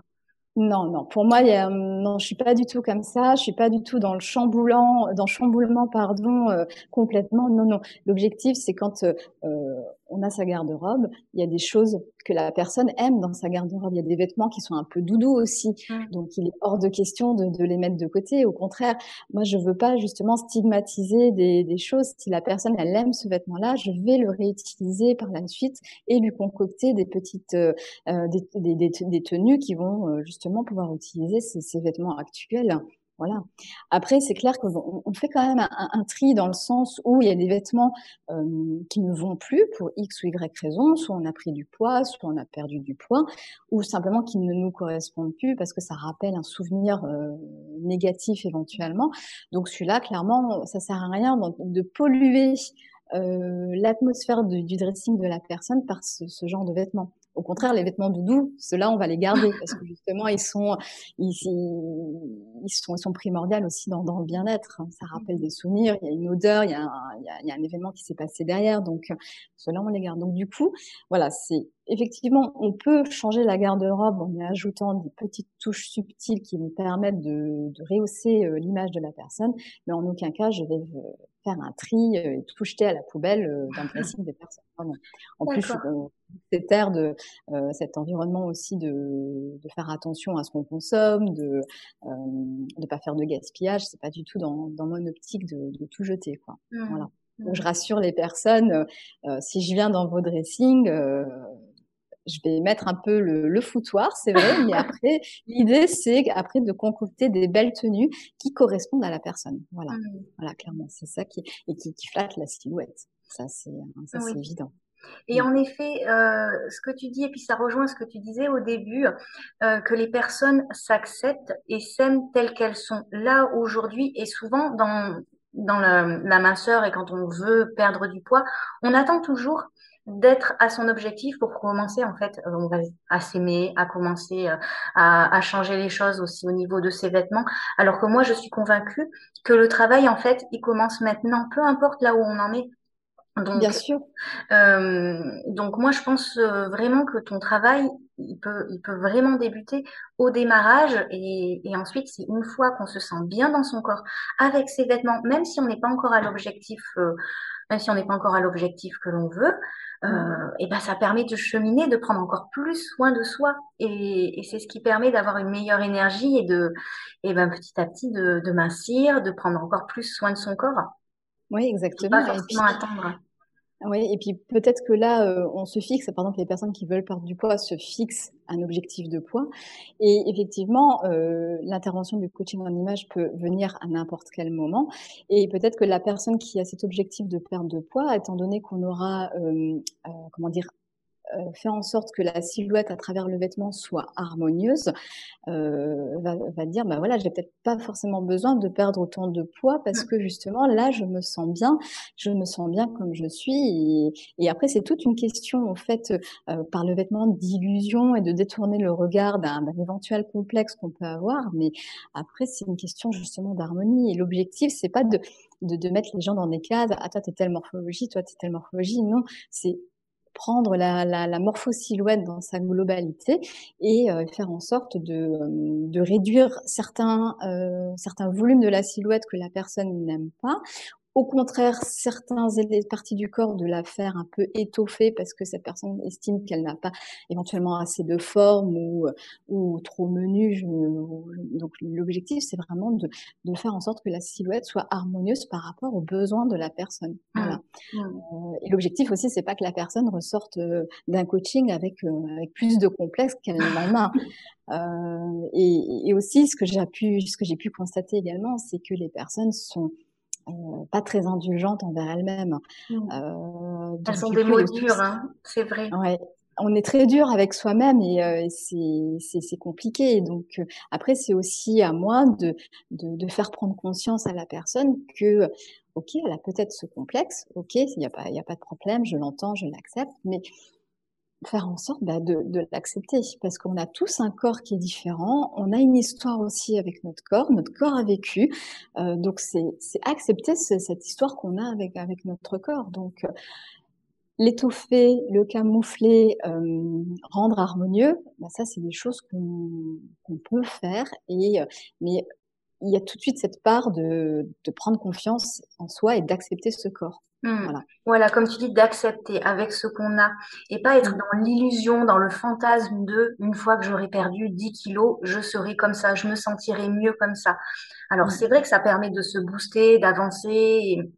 Non, 0.56 0.84
non. 0.90 1.04
Pour 1.06 1.24
moi, 1.24 1.38
a, 1.38 1.70
non, 1.70 2.18
je 2.18 2.26
suis 2.26 2.34
pas 2.34 2.54
du 2.54 2.66
tout 2.66 2.82
comme 2.82 3.02
ça. 3.02 3.36
Je 3.36 3.42
suis 3.42 3.52
pas 3.52 3.70
du 3.70 3.82
tout 3.82 3.98
dans 3.98 4.12
le 4.12 4.20
chamboulant, 4.20 5.08
dans 5.14 5.26
chamboulement, 5.26 5.88
pardon, 5.88 6.50
euh, 6.50 6.66
complètement. 6.90 7.48
Non, 7.48 7.64
non. 7.64 7.80
L'objectif, 8.04 8.56
c'est 8.58 8.74
quand 8.74 9.02
euh, 9.02 9.14
on 10.12 10.22
a 10.22 10.30
sa 10.30 10.44
garde-robe, 10.44 11.08
il 11.34 11.40
y 11.40 11.42
a 11.42 11.46
des 11.46 11.58
choses 11.58 12.00
que 12.24 12.32
la 12.32 12.52
personne 12.52 12.90
aime 12.98 13.20
dans 13.20 13.32
sa 13.32 13.48
garde-robe. 13.48 13.92
Il 13.94 13.96
y 13.96 14.00
a 14.00 14.02
des 14.02 14.16
vêtements 14.16 14.48
qui 14.48 14.60
sont 14.60 14.74
un 14.74 14.84
peu 14.84 15.00
doudous 15.00 15.34
aussi. 15.34 15.70
Mmh. 15.88 16.10
Donc, 16.12 16.36
il 16.36 16.48
est 16.48 16.52
hors 16.60 16.78
de 16.78 16.88
question 16.88 17.34
de, 17.34 17.46
de, 17.46 17.64
les 17.64 17.76
mettre 17.76 17.96
de 17.96 18.06
côté. 18.06 18.44
Au 18.44 18.52
contraire, 18.52 18.96
moi, 19.32 19.44
je 19.44 19.56
veux 19.58 19.76
pas 19.76 19.96
justement 19.96 20.36
stigmatiser 20.36 21.32
des, 21.32 21.64
des 21.64 21.78
choses. 21.78 22.12
Si 22.18 22.30
la 22.30 22.40
personne, 22.40 22.74
elle 22.78 22.94
aime 22.94 23.12
ce 23.12 23.28
vêtement-là, 23.28 23.74
je 23.76 23.90
vais 23.90 24.18
le 24.18 24.30
réutiliser 24.30 25.14
par 25.14 25.30
la 25.30 25.46
suite 25.48 25.80
et 26.06 26.18
lui 26.20 26.30
concocter 26.30 26.94
des 26.94 27.06
petites, 27.06 27.54
euh, 27.54 27.72
des, 28.06 28.74
des, 28.74 28.90
des, 28.90 29.22
tenues 29.22 29.58
qui 29.58 29.74
vont 29.74 30.08
euh, 30.08 30.22
justement 30.24 30.64
pouvoir 30.64 30.94
utiliser 30.94 31.40
ces, 31.40 31.60
ces 31.60 31.80
vêtements 31.80 32.16
actuels. 32.16 32.78
Après, 33.90 34.20
c'est 34.20 34.34
clair 34.34 34.58
qu'on 34.58 35.02
on 35.04 35.12
fait 35.14 35.28
quand 35.28 35.46
même 35.46 35.66
un, 35.70 36.04
tri 36.04 36.34
dans 36.34 36.46
le 36.46 36.52
sens 36.52 37.00
où 37.04 37.22
il 37.22 37.28
y 37.28 37.30
a 37.30 37.34
des 37.34 37.48
vêtements 37.48 37.92
qui 38.90 39.00
ne 39.00 39.12
vont 39.12 39.36
plus 39.36 39.64
pour 39.76 39.90
X 39.96 40.22
ou 40.22 40.28
Y 40.28 40.58
raison, 40.60 40.96
soit 40.96 41.16
on 41.16 41.24
a 41.24 41.32
pris 41.32 41.52
du 41.52 41.64
poids, 41.64 42.04
soit 42.04 42.28
on 42.28 42.36
a 42.36 42.44
perdu 42.44 42.80
du 42.80 42.94
poids, 42.94 43.24
ou 43.70 43.82
simplement 43.82 44.22
qui 44.22 44.38
ne 44.38 44.52
nous 44.52 44.70
correspondent 44.70 45.34
plus 45.34 45.56
parce 45.56 45.72
que 45.72 45.80
ça 45.80 45.94
rappelle 45.94 46.34
un 46.34 46.42
souvenir 46.42 47.04
négatif 47.80 48.44
éventuellement. 48.46 49.10
Donc 49.52 49.68
celui-là, 49.68 50.00
clairement, 50.00 50.64
ça 50.66 50.80
sert 50.80 51.02
à 51.02 51.08
rien 51.08 51.38
de 51.58 51.82
polluer 51.82 52.54
l'atmosphère 53.12 54.44
du, 54.44 54.76
dressing 54.76 55.18
de 55.18 55.26
la 55.26 55.40
personne 55.40 55.84
par 55.86 56.02
ce 56.02 56.46
genre 56.46 56.64
de 56.64 56.72
vêtements. 56.72 57.12
Au 57.34 57.42
contraire, 57.42 57.72
les 57.72 57.82
vêtements 57.82 58.10
doudous, 58.10 58.54
ceux-là, 58.58 58.90
on 58.90 58.96
va 58.96 59.06
les 59.06 59.18
garder 59.18 59.50
parce 59.58 59.74
que 59.74 59.84
justement, 59.86 60.28
ils 60.28 60.38
sont, 60.38 60.76
ils, 61.18 61.30
ils 61.30 62.68
sont, 62.68 62.94
ils 62.94 62.98
sont 62.98 63.12
primordiaux 63.12 63.64
aussi 63.64 63.90
dans, 63.90 64.04
dans 64.04 64.18
le 64.18 64.24
bien-être. 64.24 64.80
Hein. 64.80 64.88
Ça 64.90 65.06
rappelle 65.06 65.38
des 65.38 65.50
souvenirs, 65.50 65.96
il 66.02 66.06
y 66.06 66.10
a 66.10 66.12
une 66.12 66.28
odeur, 66.28 66.64
il 66.64 66.70
y 66.70 66.74
a 66.74 66.82
un, 66.82 66.90
il 67.18 67.24
y 67.24 67.28
a, 67.28 67.40
il 67.42 67.48
y 67.48 67.50
a 67.50 67.54
un 67.54 67.62
événement 67.62 67.92
qui 67.92 68.04
s'est 68.04 68.14
passé 68.14 68.44
derrière. 68.44 68.82
Donc, 68.82 69.12
ceux-là, 69.56 69.80
on 69.82 69.88
les 69.88 70.00
garde. 70.00 70.18
Donc, 70.18 70.34
du 70.34 70.48
coup, 70.48 70.72
voilà, 71.10 71.30
c'est 71.30 71.68
effectivement, 71.86 72.52
on 72.56 72.72
peut 72.72 73.04
changer 73.10 73.44
la 73.44 73.58
garde-robe 73.58 74.20
en 74.20 74.32
y 74.32 74.42
ajoutant 74.42 74.94
des 74.94 75.10
petites 75.10 75.48
touches 75.58 75.88
subtiles 75.88 76.42
qui 76.42 76.56
vont 76.56 76.70
permettre 76.70 77.18
de, 77.18 77.70
de 77.70 77.82
rehausser 77.90 78.44
euh, 78.44 78.58
l'image 78.58 78.90
de 78.90 79.00
la 79.00 79.12
personne, 79.12 79.52
mais 79.86 79.92
en 79.92 80.04
aucun 80.04 80.30
cas, 80.30 80.50
je 80.50 80.64
vais 80.64 80.74
euh, 80.74 81.12
faire 81.44 81.60
un 81.60 81.72
tri 81.72 82.16
euh, 82.16 82.38
et 82.38 82.44
tout 82.44 82.64
jeter 82.64 82.86
à 82.86 82.92
la 82.92 83.02
poubelle 83.02 83.68
d'un 83.76 83.84
dressing 83.94 84.24
des 84.24 84.32
personnes. 84.32 84.62
En 85.38 85.46
plus, 85.46 85.72
cette 86.52 86.72
ère 86.72 86.90
de 86.90 87.14
cet 87.72 87.98
environnement 87.98 88.46
aussi 88.46 88.76
de, 88.76 89.58
de, 89.58 89.68
faire 89.74 89.90
attention 89.90 90.36
à 90.36 90.44
ce 90.44 90.50
qu'on 90.50 90.64
consomme, 90.64 91.34
de 91.34 91.60
ne 92.04 92.86
pas 92.86 92.98
faire 92.98 93.14
de 93.14 93.24
gaspillage, 93.24 93.84
c'est 93.84 94.00
pas 94.00 94.10
du 94.10 94.24
tout 94.24 94.38
dans, 94.38 94.68
dans 94.68 94.86
mon 94.86 95.06
optique 95.06 95.46
de, 95.46 95.70
de 95.78 95.86
tout 95.86 96.04
jeter, 96.04 96.36
quoi. 96.36 96.58
Mmh. 96.72 96.88
Voilà. 96.88 97.10
Donc, 97.38 97.54
je 97.54 97.62
mmh. 97.62 97.64
rassure 97.64 98.00
les 98.00 98.12
personnes, 98.12 98.86
si 99.40 99.62
je 99.62 99.74
viens 99.74 99.90
dans 99.90 100.08
vos 100.08 100.20
dressings, 100.20 100.90
je 102.26 102.38
vais 102.44 102.60
mettre 102.60 102.88
un 102.88 102.94
peu 102.94 103.20
le, 103.20 103.48
le 103.48 103.60
foutoir, 103.60 104.16
c'est 104.16 104.32
vrai, 104.32 104.64
mais 104.64 104.72
après, 104.76 105.20
l'idée, 105.46 105.86
c'est 105.86 106.28
après 106.30 106.60
de 106.60 106.72
concocter 106.72 107.28
des 107.28 107.48
belles 107.48 107.72
tenues 107.72 108.10
qui 108.38 108.52
correspondent 108.52 109.04
à 109.04 109.10
la 109.10 109.20
personne. 109.20 109.62
Voilà, 109.72 109.92
mmh. 109.92 110.24
voilà, 110.38 110.54
clairement, 110.54 110.86
c'est 110.88 111.06
ça 111.06 111.24
qui, 111.24 111.42
et 111.68 111.74
qui, 111.74 111.94
qui 111.94 112.06
flatte 112.08 112.36
la 112.36 112.46
silhouette. 112.46 113.08
Ça, 113.28 113.48
c'est, 113.48 113.70
c'est 114.06 114.36
évident. 114.36 114.72
Et 115.28 115.40
mmh. 115.40 115.46
en 115.46 115.54
effet, 115.56 116.08
euh, 116.08 116.70
ce 116.70 116.80
que 116.80 116.94
tu 116.96 117.08
dis, 117.08 117.24
et 117.24 117.30
puis 117.30 117.40
ça 117.40 117.56
rejoint 117.56 117.86
ce 117.86 117.94
que 117.94 118.04
tu 118.04 118.18
disais 118.18 118.48
au 118.48 118.60
début, 118.60 119.06
euh, 119.62 119.80
que 119.80 119.94
les 119.94 120.08
personnes 120.08 120.66
s'acceptent 120.72 121.54
et 121.68 121.80
s'aiment 121.80 122.30
telles 122.32 122.54
qu'elles 122.54 122.76
sont 122.76 123.04
là 123.10 123.50
aujourd'hui 123.54 124.12
et 124.14 124.26
souvent 124.26 124.70
dans, 124.70 125.20
dans 125.54 125.80
la, 125.80 126.04
la, 126.18 126.38
minceur 126.38 126.84
et 126.84 126.92
quand 126.92 127.10
on 127.10 127.28
veut 127.28 127.72
perdre 127.76 128.06
du 128.06 128.20
poids, 128.20 128.44
on 128.82 128.94
attend 128.94 129.20
toujours 129.20 129.64
d'être 130.06 130.54
à 130.58 130.68
son 130.68 130.88
objectif 130.88 131.38
pour 131.38 131.60
commencer 131.60 132.04
en 132.04 132.14
fait 132.16 132.40
euh, 132.46 132.68
à 133.08 133.20
s'aimer, 133.20 133.72
à 133.76 133.86
commencer 133.86 134.48
euh, 134.48 134.56
à, 134.94 135.34
à, 135.34 135.40
changer 135.40 135.76
les 135.76 135.88
choses 135.88 136.20
aussi 136.20 136.46
au 136.46 136.52
niveau 136.52 136.80
de 136.80 136.90
ses 136.90 137.08
vêtements. 137.08 137.44
Alors 137.78 138.00
que 138.00 138.06
moi 138.06 138.22
je 138.22 138.32
suis 138.32 138.50
convaincue 138.50 139.08
que 139.44 139.52
le 139.52 139.68
travail 139.68 140.08
en 140.08 140.16
fait 140.16 140.44
il 140.50 140.60
commence 140.60 141.00
maintenant, 141.00 141.48
peu 141.54 141.62
importe 141.62 142.02
là 142.02 142.14
où 142.14 142.18
on 142.18 142.38
en 142.38 142.52
est. 142.52 142.68
Donc, 143.36 143.60
Bien 143.60 143.72
sûr. 143.72 143.98
euh, 144.52 145.22
donc 145.46 145.78
moi, 145.78 145.90
je 145.90 146.02
pense 146.02 146.36
euh, 146.36 146.68
vraiment 146.68 147.06
que 147.06 147.16
ton 147.16 147.38
travail, 147.38 147.88
il 148.18 148.38
peut, 148.38 148.66
il 148.68 148.80
peut 148.82 148.94
vraiment 148.94 149.36
débuter 149.36 149.84
au 150.18 150.28
démarrage 150.30 151.06
et, 151.10 151.62
et 151.64 151.74
ensuite, 151.74 152.08
c'est 152.08 152.24
une 152.28 152.44
fois 152.44 152.72
qu'on 152.72 152.84
se 152.86 153.00
sent 153.00 153.22
bien 153.24 153.48
dans 153.48 153.62
son 153.62 153.80
corps, 153.80 154.02
avec 154.38 154.68
ses 154.68 154.84
vêtements, 154.84 155.22
même 155.22 155.46
si 155.46 155.60
on 155.60 155.64
n'est 155.64 155.80
pas 155.80 155.88
encore 155.88 156.12
à 156.12 156.20
l'objectif, 156.20 156.82
euh, 156.98 157.14
même 157.70 157.78
si 157.78 157.88
on 157.90 157.94
n'est 157.94 158.04
pas 158.04 158.14
encore 158.14 158.34
à 158.34 158.40
l'objectif 158.40 158.98
que 159.02 159.08
l'on 159.08 159.28
veut, 159.28 159.54
euh, 160.04 160.50
et 160.58 160.66
ben 160.66 160.80
ça 160.80 160.94
permet 160.94 161.24
de 161.24 161.36
cheminer, 161.36 161.88
de 161.88 161.96
prendre 161.96 162.20
encore 162.20 162.48
plus 162.50 162.74
soin 162.94 163.12
de 163.12 163.22
soi 163.22 163.54
et, 163.78 164.40
et 164.40 164.42
c'est 164.42 164.58
ce 164.58 164.66
qui 164.66 164.80
permet 164.80 165.12
d'avoir 165.12 165.36
une 165.38 165.48
meilleure 165.48 165.80
énergie 165.80 166.38
et 166.38 166.44
de, 166.44 166.72
et 167.22 167.34
ben 167.34 167.48
petit 167.48 167.80
à 167.80 167.86
petit 167.86 168.10
de, 168.10 168.40
de 168.44 168.52
mincir, 168.52 169.22
de 169.22 169.30
prendre 169.30 169.62
encore 169.62 169.86
plus 169.86 170.02
soin 170.02 170.32
de 170.32 170.36
son 170.36 170.56
corps. 170.56 170.98
Oui, 171.50 171.62
pas 171.62 171.68
exactement. 171.68 172.18
Et 172.18 172.26
forcément 172.26 172.64
puis, 172.64 172.74
attendre. 172.74 173.18
Oui, 173.84 174.08
et 174.12 174.16
puis 174.18 174.34
peut-être 174.34 174.82
que 174.86 174.92
là, 174.92 175.26
euh, 175.26 175.48
on 175.54 175.64
se 175.64 175.80
fixe, 175.80 176.06
par 176.06 176.24
exemple, 176.24 176.38
les 176.38 176.46
personnes 176.46 176.72
qui 176.72 176.86
veulent 176.86 177.04
perdre 177.04 177.24
du 177.24 177.34
poids 177.34 177.58
se 177.58 177.76
fixent 177.76 178.32
un 178.48 178.62
objectif 178.62 179.08
de 179.08 179.18
poids. 179.18 179.48
Et 180.00 180.22
effectivement, 180.28 181.04
euh, 181.04 181.58
l'intervention 181.62 182.18
du 182.18 182.28
coaching 182.28 182.60
en 182.60 182.74
image 182.74 183.08
peut 183.08 183.30
venir 183.34 183.76
à 183.80 183.86
n'importe 183.88 184.28
quel 184.30 184.50
moment. 184.50 184.88
Et 185.30 185.48
peut-être 185.48 185.76
que 185.76 185.84
la 185.84 186.00
personne 186.00 186.38
qui 186.38 186.60
a 186.60 186.64
cet 186.64 186.84
objectif 186.84 187.28
de 187.28 187.38
perte 187.38 187.68
de 187.68 187.80
poids, 187.80 188.14
étant 188.16 188.36
donné 188.36 188.60
qu'on 188.60 188.82
aura, 188.82 189.30
euh, 189.36 189.80
euh, 190.06 190.10
comment 190.32 190.48
dire, 190.48 190.68
euh, 191.36 191.52
fait 191.54 191.68
en 191.68 191.82
sorte 191.82 192.10
que 192.12 192.22
la 192.22 192.42
silhouette 192.42 192.90
à 192.90 192.96
travers 192.96 193.28
le 193.28 193.38
vêtement 193.38 193.72
soit 193.72 194.06
harmonieuse, 194.16 194.92
euh, 195.48 196.18
va, 196.20 196.36
va 196.56 196.66
dire, 196.66 196.84
bah 196.84 196.98
voilà, 196.98 197.18
j'ai 197.18 197.30
peut-être 197.30 197.52
pas 197.62 197.78
forcément 197.78 198.22
besoin 198.22 198.54
de 198.56 198.68
perdre 198.68 199.00
autant 199.00 199.28
de 199.28 199.42
poids 199.42 199.82
parce 199.84 200.04
que 200.04 200.20
justement 200.20 200.66
là, 200.66 200.90
je 200.90 201.04
me 201.04 201.20
sens 201.20 201.48
bien, 201.48 201.78
je 202.16 202.30
me 202.30 202.44
sens 202.44 202.70
bien 202.70 202.88
comme 202.88 203.14
je 203.14 203.26
suis. 203.26 203.52
Et, 203.52 204.12
et 204.38 204.48
après, 204.48 204.68
c'est 204.68 204.82
toute 204.82 205.04
une 205.04 205.16
question 205.16 205.68
en 205.70 205.74
fait 205.74 206.12
euh, 206.50 206.62
par 206.70 206.84
le 206.84 206.94
vêtement 206.94 207.26
d'illusion 207.26 208.14
et 208.16 208.20
de 208.20 208.32
détourner 208.32 208.78
le 208.78 208.92
regard 208.92 209.38
d'un 209.38 209.66
éventuel 209.80 210.26
complexe 210.32 210.76
qu'on 210.76 210.90
peut 210.90 211.04
avoir. 211.04 211.50
Mais 211.54 211.72
après, 212.14 212.46
c'est 212.46 212.66
une 212.66 212.76
question 212.76 213.12
justement 213.12 213.54
d'harmonie. 213.54 214.12
Et 214.12 214.14
l'objectif, 214.16 214.72
c'est 214.72 214.88
pas 214.88 215.04
de, 215.04 215.18
de, 215.62 215.76
de 215.76 215.88
mettre 215.90 216.10
les 216.14 216.20
gens 216.20 216.34
dans 216.34 216.46
des 216.46 216.60
cadres. 216.60 216.96
Ah, 216.98 217.08
toi, 217.08 217.20
t'es 217.20 217.32
telle 217.32 217.50
morphologie, 217.50 218.08
toi, 218.08 218.22
t'es 218.22 218.34
telle 218.38 218.52
morphologie. 218.52 219.02
Non, 219.02 219.22
c'est 219.50 219.78
prendre 220.34 220.76
la, 220.76 221.04
la, 221.04 221.26
la 221.26 221.38
morpho-silhouette 221.38 222.24
dans 222.24 222.40
sa 222.40 222.60
globalité 222.60 223.40
et 223.80 224.10
euh, 224.10 224.24
faire 224.26 224.50
en 224.50 224.60
sorte 224.60 224.96
de, 224.96 225.38
de 225.88 226.00
réduire 226.00 226.58
certains, 226.66 227.36
euh, 227.46 227.92
certains 227.96 228.30
volumes 228.30 228.60
de 228.60 228.68
la 228.68 228.82
silhouette 228.82 229.24
que 229.30 229.36
la 229.36 229.50
personne 229.50 230.04
n'aime 230.04 230.30
pas 230.40 230.60
au 231.14 231.24
contraire, 231.24 231.82
certains 231.82 232.48
parties 232.88 233.14
du 233.14 233.28
corps 233.30 233.54
de 233.54 233.66
la 233.66 233.84
faire 233.84 234.16
un 234.16 234.26
peu 234.34 234.46
étoffer 234.54 235.12
parce 235.12 235.34
que 235.34 235.44
cette 235.44 235.62
personne 235.62 236.00
estime 236.02 236.44
qu'elle 236.44 236.62
n'a 236.62 236.74
pas 236.74 236.92
éventuellement 237.28 237.76
assez 237.76 238.02
de 238.02 238.16
forme 238.18 238.76
ou, 238.76 239.08
ou 239.48 239.80
trop 239.80 240.08
menu. 240.08 240.54
Je, 240.54 240.66
donc 241.58 241.72
l'objectif, 241.82 242.42
c'est 242.42 242.56
vraiment 242.56 242.92
de, 242.92 243.08
de, 243.44 243.54
faire 243.54 243.74
en 243.74 243.80
sorte 243.80 244.02
que 244.02 244.08
la 244.08 244.20
silhouette 244.20 244.64
soit 244.64 244.86
harmonieuse 244.90 245.44
par 245.46 245.62
rapport 245.62 245.94
aux 245.94 246.00
besoins 246.00 246.46
de 246.46 246.56
la 246.56 246.70
personne. 246.70 247.16
Voilà. 247.34 247.60
Mmh. 247.92 247.98
Euh, 247.98 248.58
et 248.62 248.70
l'objectif 248.70 249.10
aussi, 249.10 249.28
c'est 249.28 249.42
pas 249.42 249.54
que 249.54 249.64
la 249.64 249.72
personne 249.72 250.08
ressorte 250.08 250.56
euh, 250.56 250.84
d'un 251.08 251.26
coaching 251.26 251.72
avec, 251.72 252.02
euh, 252.04 252.36
avec 252.36 252.54
plus 252.54 252.78
de 252.78 252.88
complexes 252.88 253.36
qu'elle 253.42 253.58
n'en 253.58 253.94
a. 253.94 254.12
Euh, 254.70 255.48
et, 255.52 256.08
et, 256.08 256.14
aussi, 256.14 256.46
ce 256.46 256.56
que 256.56 256.64
j'ai 256.64 256.86
pu, 256.86 257.20
ce 257.20 257.36
que 257.36 257.44
j'ai 257.44 257.56
pu 257.56 257.70
constater 257.70 258.16
également, 258.16 258.58
c'est 258.58 258.78
que 258.78 258.94
les 258.94 259.08
personnes 259.08 259.52
sont 259.52 259.90
euh, 260.48 260.84
pas 260.90 261.02
très 261.02 261.26
indulgentes 261.26 261.82
envers 261.84 262.10
elles-mêmes. 262.10 262.58
Mmh. 262.90 262.94
Euh, 263.12 263.96
elles 264.06 264.16
sont 264.16 264.30
des 264.30 264.44
mots 264.44 264.62
durs, 264.62 265.00
hein, 265.00 265.30
c'est 265.44 265.64
vrai. 265.64 265.90
Ouais, 265.92 266.18
on 266.58 266.74
est 266.74 266.84
très 266.84 267.06
dur 267.06 267.30
avec 267.30 267.54
soi-même 267.54 268.00
et, 268.00 268.22
euh, 268.22 268.48
c'est 268.48 269.56
compliqué. 269.58 270.20
Donc 270.20 270.46
euh, 270.58 270.64
après, 270.90 271.14
c'est 271.14 271.34
aussi 271.34 271.82
à 271.82 271.92
moi 271.92 272.24
de, 272.26 272.54
de, 272.90 273.16
de, 273.16 273.28
faire 273.28 273.50
prendre 273.50 273.74
conscience 273.76 274.26
à 274.26 274.32
la 274.32 274.46
personne 274.46 274.96
que, 275.18 275.50
ok, 275.94 276.10
elle 276.14 276.32
a 276.32 276.38
peut-être 276.38 276.72
ce 276.72 276.86
complexe, 276.86 277.46
ok, 277.54 277.74
il 277.74 277.98
n'y 277.98 278.06
a 278.06 278.10
pas, 278.10 278.28
il 278.28 278.38
a 278.38 278.42
pas 278.42 278.54
de 278.54 278.60
problème, 278.60 279.04
je 279.04 279.16
l'entends, 279.16 279.54
je 279.54 279.66
l'accepte, 279.66 280.12
mais 280.24 280.42
faire 281.46 281.68
en 281.68 281.76
sorte 281.76 282.02
bah, 282.02 282.20
de, 282.20 282.42
de 282.44 282.66
l'accepter 282.72 283.20
parce 283.40 283.58
qu'on 283.58 283.76
a 283.76 283.86
tous 283.86 284.20
un 284.20 284.30
corps 284.30 284.62
qui 284.62 284.74
est 284.74 284.78
différent, 284.78 285.52
on 285.56 285.72
a 285.72 285.78
une 285.78 285.96
histoire 285.96 286.40
aussi 286.40 286.78
avec 286.78 287.02
notre 287.04 287.22
corps, 287.22 287.50
notre 287.50 287.72
corps 287.72 287.94
a 287.94 288.04
vécu, 288.04 288.52
euh, 288.98 289.16
donc 289.16 289.40
c'est 289.40 289.74
accepter 290.04 290.54
cette 290.56 291.06
histoire 291.06 291.36
qu'on 291.36 291.58
a 291.58 291.70
avec 291.70 291.96
avec 291.96 292.24
notre 292.24 292.58
corps. 292.58 292.90
Donc 292.90 293.24
euh, 293.24 293.28
l'étoffer, 294.38 295.20
le 295.30 295.44
camoufler, 295.44 296.36
euh, 296.46 297.04
rendre 297.30 297.58
harmonieux, 297.58 298.18
bah, 298.38 298.48
ça 298.50 298.64
c'est 298.64 298.80
des 298.80 298.92
choses 298.92 299.20
qu'on 299.20 299.98
qu 300.26 300.38
peut 300.38 300.62
faire 300.62 301.06
et 301.28 301.60
euh, 301.60 301.66
mais 302.00 302.26
il 302.82 302.92
y 302.92 302.96
a 302.96 303.00
tout 303.00 303.16
de 303.16 303.22
suite 303.22 303.38
cette 303.38 303.62
part 303.62 303.90
de, 303.90 304.48
de 304.64 304.70
prendre 304.70 304.98
confiance 304.98 305.62
en 305.78 305.88
soi 305.88 306.16
et 306.16 306.22
d'accepter 306.22 306.70
ce 306.70 306.88
corps. 306.88 307.22
Mmh. 307.42 307.64
Voilà. 307.64 307.82
voilà. 308.06 308.30
comme 308.30 308.46
tu 308.46 308.56
dis, 308.58 308.72
d'accepter 308.72 309.42
avec 309.42 309.72
ce 309.72 309.88
qu'on 309.88 310.16
a 310.18 310.30
et 310.70 310.80
pas 310.80 310.96
être 310.96 311.14
mmh. 311.14 311.18
dans 311.18 311.44
l'illusion, 311.44 312.04
dans 312.04 312.18
le 312.18 312.30
fantasme 312.30 313.04
de 313.04 313.34
une 313.40 313.54
fois 313.54 313.76
que 313.76 313.84
j'aurai 313.84 314.08
perdu 314.08 314.48
10 314.48 314.72
kilos, 314.72 315.18
je 315.22 315.40
serai 315.40 315.76
comme 315.76 315.94
ça, 315.94 316.14
je 316.14 316.28
me 316.28 316.36
sentirai 316.36 316.88
mieux 316.88 317.16
comme 317.18 317.34
ça. 317.34 317.58
Alors 318.10 318.28
mmh. 318.28 318.30
c'est 318.30 318.46
vrai 318.46 318.62
que 318.62 318.68
ça 318.68 318.78
permet 318.78 319.10
de 319.10 319.22
se 319.22 319.40
booster, 319.40 319.98
d'avancer 319.98 320.50
et, 320.50 321.12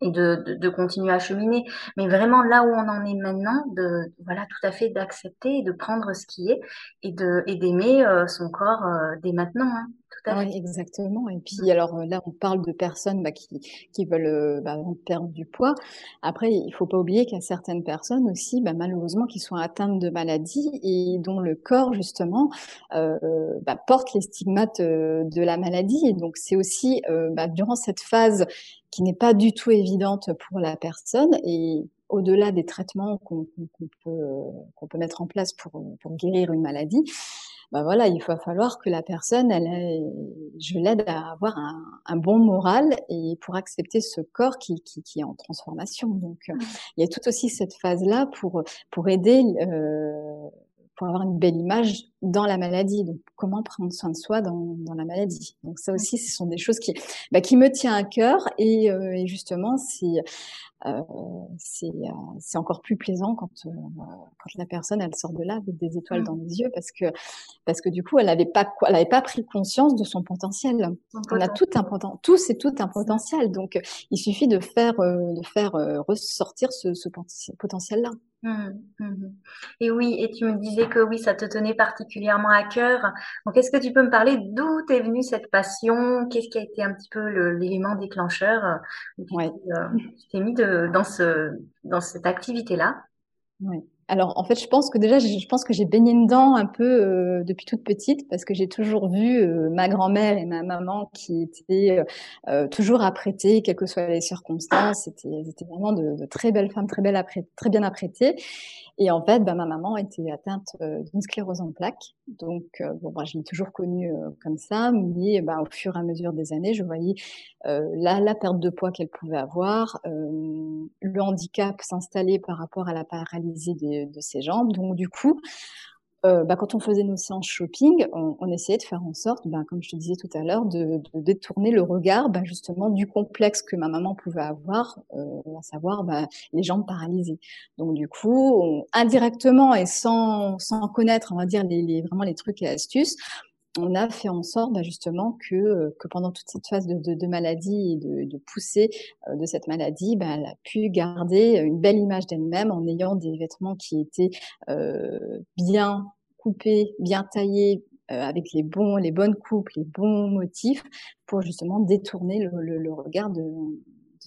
et 0.00 0.10
de, 0.10 0.42
de, 0.44 0.54
de, 0.54 0.68
continuer 0.70 1.12
à 1.12 1.20
cheminer, 1.20 1.64
mais 1.96 2.08
vraiment 2.08 2.42
là 2.42 2.64
où 2.64 2.70
on 2.70 2.88
en 2.88 3.04
est 3.04 3.14
maintenant, 3.14 3.64
de 3.76 4.12
voilà 4.24 4.46
tout 4.46 4.66
à 4.66 4.72
fait 4.72 4.88
d'accepter 4.88 5.58
et 5.58 5.62
de 5.62 5.72
prendre 5.72 6.12
ce 6.14 6.26
qui 6.26 6.50
est 6.50 6.60
et 7.02 7.12
d'aimer 7.12 8.04
euh, 8.04 8.26
son 8.26 8.50
corps 8.50 8.84
euh, 8.86 9.14
dès 9.22 9.32
maintenant. 9.32 9.70
Hein. 9.72 9.86
Tout 10.24 10.30
à 10.30 10.38
oui, 10.40 10.52
exactement. 10.54 11.28
Et 11.28 11.38
puis 11.38 11.70
alors 11.70 11.96
là, 12.04 12.22
on 12.26 12.30
parle 12.30 12.64
de 12.64 12.72
personnes 12.72 13.22
bah, 13.22 13.32
qui, 13.32 13.60
qui 13.92 14.04
veulent 14.04 14.60
bah, 14.62 14.76
perdre 15.06 15.28
du 15.28 15.46
poids. 15.46 15.74
Après, 16.22 16.52
il 16.52 16.72
faut 16.72 16.86
pas 16.86 16.98
oublier 16.98 17.24
qu'il 17.26 17.34
y 17.34 17.38
a 17.38 17.42
certaines 17.42 17.84
personnes 17.84 18.28
aussi, 18.30 18.60
bah, 18.60 18.72
malheureusement, 18.72 19.26
qui 19.26 19.38
sont 19.38 19.56
atteintes 19.56 19.98
de 19.98 20.10
maladies 20.10 20.80
et 20.82 21.18
dont 21.18 21.40
le 21.40 21.54
corps 21.54 21.94
justement 21.94 22.50
euh, 22.94 23.18
bah, 23.62 23.76
porte 23.86 24.12
les 24.14 24.20
stigmates 24.20 24.80
de 24.80 25.40
la 25.42 25.56
maladie. 25.56 26.06
Et 26.06 26.12
donc 26.12 26.36
c'est 26.36 26.56
aussi 26.56 27.02
bah, 27.32 27.48
durant 27.48 27.76
cette 27.76 28.00
phase 28.00 28.46
qui 28.90 29.02
n'est 29.02 29.14
pas 29.14 29.34
du 29.34 29.52
tout 29.52 29.70
évidente 29.70 30.30
pour 30.48 30.58
la 30.58 30.76
personne 30.76 31.30
et 31.44 31.84
au-delà 32.08 32.50
des 32.52 32.66
traitements 32.66 33.18
qu'on 33.18 33.44
qu 33.44 33.88
peut, 34.04 34.10
qu'on 34.74 34.86
peut 34.86 34.98
mettre 34.98 35.22
en 35.22 35.26
place 35.26 35.52
pour, 35.52 35.72
pour 36.00 36.16
guérir 36.16 36.52
une 36.52 36.60
maladie, 36.60 37.04
bah 37.72 37.84
voilà, 37.84 38.08
il 38.08 38.20
va 38.24 38.36
falloir 38.36 38.78
que 38.78 38.90
la 38.90 39.02
personne, 39.02 39.52
elle, 39.52 40.02
je 40.58 40.78
l'aide 40.78 41.04
à 41.06 41.30
avoir 41.32 41.56
un, 41.56 41.84
un, 42.06 42.16
bon 42.16 42.38
moral 42.38 42.96
et 43.08 43.38
pour 43.40 43.54
accepter 43.54 44.00
ce 44.00 44.20
corps 44.20 44.58
qui, 44.58 44.80
qui, 44.82 45.02
qui 45.02 45.20
est 45.20 45.24
en 45.24 45.34
transformation. 45.34 46.08
Donc, 46.08 46.40
mmh. 46.48 46.58
il 46.96 47.02
y 47.02 47.04
a 47.04 47.08
tout 47.08 47.26
aussi 47.28 47.48
cette 47.48 47.74
phase-là 47.74 48.26
pour, 48.40 48.64
pour 48.90 49.08
aider, 49.08 49.44
euh, 49.60 50.48
pour 51.00 51.08
avoir 51.08 51.22
une 51.22 51.38
belle 51.38 51.56
image 51.56 52.04
dans 52.20 52.44
la 52.44 52.58
maladie. 52.58 53.04
Donc, 53.04 53.16
comment 53.34 53.62
prendre 53.62 53.90
soin 53.90 54.10
de 54.10 54.16
soi 54.16 54.42
dans, 54.42 54.76
dans 54.80 54.92
la 54.92 55.06
maladie? 55.06 55.56
Donc, 55.64 55.78
ça 55.78 55.94
aussi, 55.94 56.18
ce 56.18 56.30
sont 56.30 56.44
des 56.44 56.58
choses 56.58 56.78
qui, 56.78 56.92
bah, 57.32 57.40
qui 57.40 57.56
me 57.56 57.70
tient 57.72 57.94
à 57.94 58.04
cœur 58.04 58.46
et, 58.58 58.90
euh, 58.90 59.16
et 59.16 59.26
justement, 59.26 59.78
si 59.78 60.20
euh, 60.84 61.00
c'est 61.56 62.58
encore 62.58 62.82
plus 62.82 62.98
plaisant 62.98 63.34
quand, 63.34 63.50
euh, 63.64 63.70
quand 63.70 64.50
la 64.56 64.66
personne 64.66 65.00
elle 65.00 65.14
sort 65.14 65.32
de 65.32 65.42
là 65.42 65.54
avec 65.54 65.74
des 65.78 65.96
étoiles 65.96 66.20
mmh. 66.20 66.24
dans 66.24 66.34
les 66.34 66.60
yeux 66.60 66.70
parce 66.74 66.90
que 66.90 67.06
parce 67.66 67.82
que 67.82 67.90
du 67.90 68.02
coup 68.02 68.18
elle 68.18 68.26
n'avait 68.26 68.46
pas 68.46 68.66
elle 68.86 68.94
avait 68.94 69.04
pas 69.04 69.20
pris 69.20 69.44
conscience 69.44 69.94
de 69.94 70.04
son 70.04 70.22
potentiel. 70.22 70.96
On 71.30 71.40
a 71.40 71.48
tout 71.48 71.66
un 71.74 71.84
tous 72.22 72.48
et 72.48 72.56
tout 72.56 72.74
un 72.78 72.88
potentiel 72.88 73.50
donc 73.52 73.78
il 74.10 74.16
suffit 74.16 74.48
de 74.48 74.58
faire 74.58 74.94
de 74.94 75.44
faire 75.52 75.72
ressortir 76.08 76.72
ce, 76.72 76.94
ce 76.94 77.10
potentiel 77.58 78.00
là. 78.00 78.10
Mmh, 78.42 78.70
mmh. 78.98 79.14
Et 79.80 79.90
oui, 79.90 80.16
et 80.18 80.30
tu 80.30 80.46
me 80.46 80.58
disais 80.58 80.88
que 80.88 81.00
oui, 81.00 81.18
ça 81.18 81.34
te 81.34 81.44
tenait 81.44 81.74
particulièrement 81.74 82.48
à 82.48 82.64
cœur. 82.64 83.12
Donc, 83.44 83.56
est-ce 83.56 83.70
que 83.70 83.76
tu 83.76 83.92
peux 83.92 84.02
me 84.02 84.10
parler 84.10 84.38
d'où 84.38 84.82
t'es 84.86 85.00
venue 85.00 85.22
cette 85.22 85.50
passion? 85.50 86.26
Qu'est-ce 86.28 86.48
qui 86.48 86.58
a 86.58 86.62
été 86.62 86.82
un 86.82 86.94
petit 86.94 87.10
peu 87.10 87.28
l'élément 87.58 87.96
déclencheur 87.96 88.80
où 89.18 89.26
tu 89.26 89.34
ouais. 89.34 89.50
t'es 90.32 90.38
euh, 90.38 90.42
mis 90.42 90.54
de, 90.54 90.88
dans, 90.92 91.04
ce, 91.04 91.50
dans 91.84 92.00
cette 92.00 92.24
activité-là? 92.24 93.02
Oui. 93.60 93.84
Alors 94.10 94.36
en 94.36 94.42
fait, 94.42 94.60
je 94.60 94.66
pense 94.66 94.90
que 94.90 94.98
déjà, 94.98 95.20
je 95.20 95.46
pense 95.46 95.62
que 95.62 95.72
j'ai 95.72 95.84
baigné 95.84 96.12
dedans 96.12 96.56
un 96.56 96.66
peu 96.66 96.82
euh, 96.82 97.44
depuis 97.44 97.64
toute 97.64 97.84
petite 97.84 98.28
parce 98.28 98.44
que 98.44 98.54
j'ai 98.54 98.66
toujours 98.66 99.08
vu 99.08 99.40
euh, 99.40 99.70
ma 99.70 99.88
grand-mère 99.88 100.36
et 100.36 100.46
ma 100.46 100.64
maman 100.64 101.08
qui 101.14 101.42
étaient 101.42 102.04
euh, 102.48 102.66
toujours 102.66 103.02
apprêtées, 103.02 103.62
quelles 103.62 103.76
que 103.76 103.86
soient 103.86 104.08
les 104.08 104.20
circonstances. 104.20 105.04
C'était, 105.04 105.44
c'était 105.46 105.64
vraiment 105.64 105.92
de, 105.92 106.26
très 106.26 106.50
belles 106.50 106.72
femmes, 106.72 106.88
très 106.88 107.02
belles 107.02 107.24
très 107.54 107.70
bien 107.70 107.84
apprêtées. 107.84 108.34
Et 108.98 109.12
en 109.12 109.24
fait, 109.24 109.44
bah, 109.44 109.54
ma 109.54 109.64
maman 109.64 109.96
était 109.96 110.30
atteinte 110.30 110.76
d'une 110.80 111.22
sclérose 111.22 111.60
en 111.62 111.70
plaques. 111.70 112.16
Donc, 112.26 112.82
bon, 113.00 113.12
bah, 113.12 113.22
je 113.24 113.38
l'ai 113.38 113.44
toujours 113.44 113.72
connue 113.72 114.12
comme 114.42 114.58
ça, 114.58 114.92
mais 114.92 115.40
bah, 115.40 115.62
au 115.62 115.66
fur 115.70 115.96
et 115.96 116.00
à 116.00 116.02
mesure 116.02 116.34
des 116.34 116.52
années, 116.52 116.74
je 116.74 116.82
voyais 116.82 117.14
la, 117.64 118.20
la 118.20 118.34
perte 118.34 118.60
de 118.60 118.68
poids 118.68 118.90
qu'elle 118.90 119.08
pouvait 119.08 119.38
avoir, 119.38 120.00
le 120.04 121.22
handicap 121.22 121.80
s'installer 121.80 122.38
par 122.38 122.58
rapport 122.58 122.88
à 122.88 122.92
la 122.92 123.04
paralysie 123.04 123.99
de, 124.06 124.20
ses 124.20 124.42
jambes. 124.42 124.72
Donc, 124.72 124.96
du 124.96 125.08
coup, 125.08 125.40
euh, 126.26 126.44
bah, 126.44 126.54
quand 126.56 126.74
on 126.74 126.80
faisait 126.80 127.02
nos 127.02 127.16
séances 127.16 127.46
shopping, 127.46 128.06
on, 128.12 128.52
essayait 128.52 128.76
de 128.76 128.82
faire 128.82 129.02
en 129.02 129.14
sorte, 129.14 129.48
bah, 129.48 129.60
comme 129.68 129.82
je 129.82 129.90
te 129.90 129.96
disais 129.96 130.16
tout 130.16 130.28
à 130.34 130.42
l'heure, 130.42 130.66
de, 130.66 131.00
détourner 131.14 131.70
le 131.70 131.80
regard 131.80 132.28
bah, 132.28 132.42
justement 132.44 132.90
du 132.90 133.06
complexe 133.06 133.62
que 133.62 133.74
ma 133.74 133.88
maman 133.88 134.14
pouvait 134.14 134.42
avoir, 134.42 134.98
euh, 135.14 135.58
à 135.58 135.62
savoir 135.62 136.04
les 136.52 136.62
jambes 136.62 136.86
paralysées. 136.86 137.38
Donc 137.78 137.94
du 137.94 138.06
coup, 138.06 138.84
indirectement 138.92 139.74
et 139.74 139.86
sans, 139.86 140.58
sans 140.58 140.88
connaître, 140.88 141.32
on 141.32 141.36
va 141.36 141.46
dire 141.46 141.64
les, 141.64 141.80
les, 141.80 142.02
vraiment 142.02 142.24
les 142.24 142.34
trucs 142.34 142.60
et 142.60 142.68
astuces, 142.68 143.16
on 143.78 143.94
a 143.94 144.08
fait 144.08 144.28
en 144.28 144.42
sorte 144.42 144.72
bah, 144.72 144.82
justement 144.82 145.38
que, 145.48 145.54
euh, 145.54 145.96
pendant 146.10 146.32
toute 146.32 146.48
cette 146.48 146.66
phase 146.66 146.86
de, 146.86 147.26
maladie 147.26 147.92
et 147.92 147.96
de, 147.96 148.36
poussée 148.52 148.90
euh, 149.28 149.36
de 149.36 149.46
cette 149.46 149.68
maladie, 149.68 150.16
bah, 150.16 150.34
elle 150.36 150.46
a 150.46 150.54
pu 150.64 150.88
garder 150.88 151.58
une 151.58 151.80
belle 151.80 151.98
image 151.98 152.26
d'elle-même 152.26 152.70
en 152.70 152.86
ayant 152.86 153.14
des 153.14 153.36
vêtements 153.38 153.76
qui 153.76 154.00
étaient 154.00 154.30
euh, 154.68 155.40
bien 155.56 156.06
coupés, 156.38 156.94
bien 156.98 157.26
taillés, 157.30 157.84
avec 158.08 158.52
les 158.52 158.64
bons, 158.64 158.96
les 158.96 159.12
bonnes 159.12 159.36
coupes, 159.36 159.68
les 159.76 159.84
bons 159.84 160.26
motifs, 160.26 160.82
pour 161.26 161.42
justement 161.42 161.78
détourner 161.78 162.40
le, 162.40 162.92
regard 162.92 163.30
de 163.30 163.40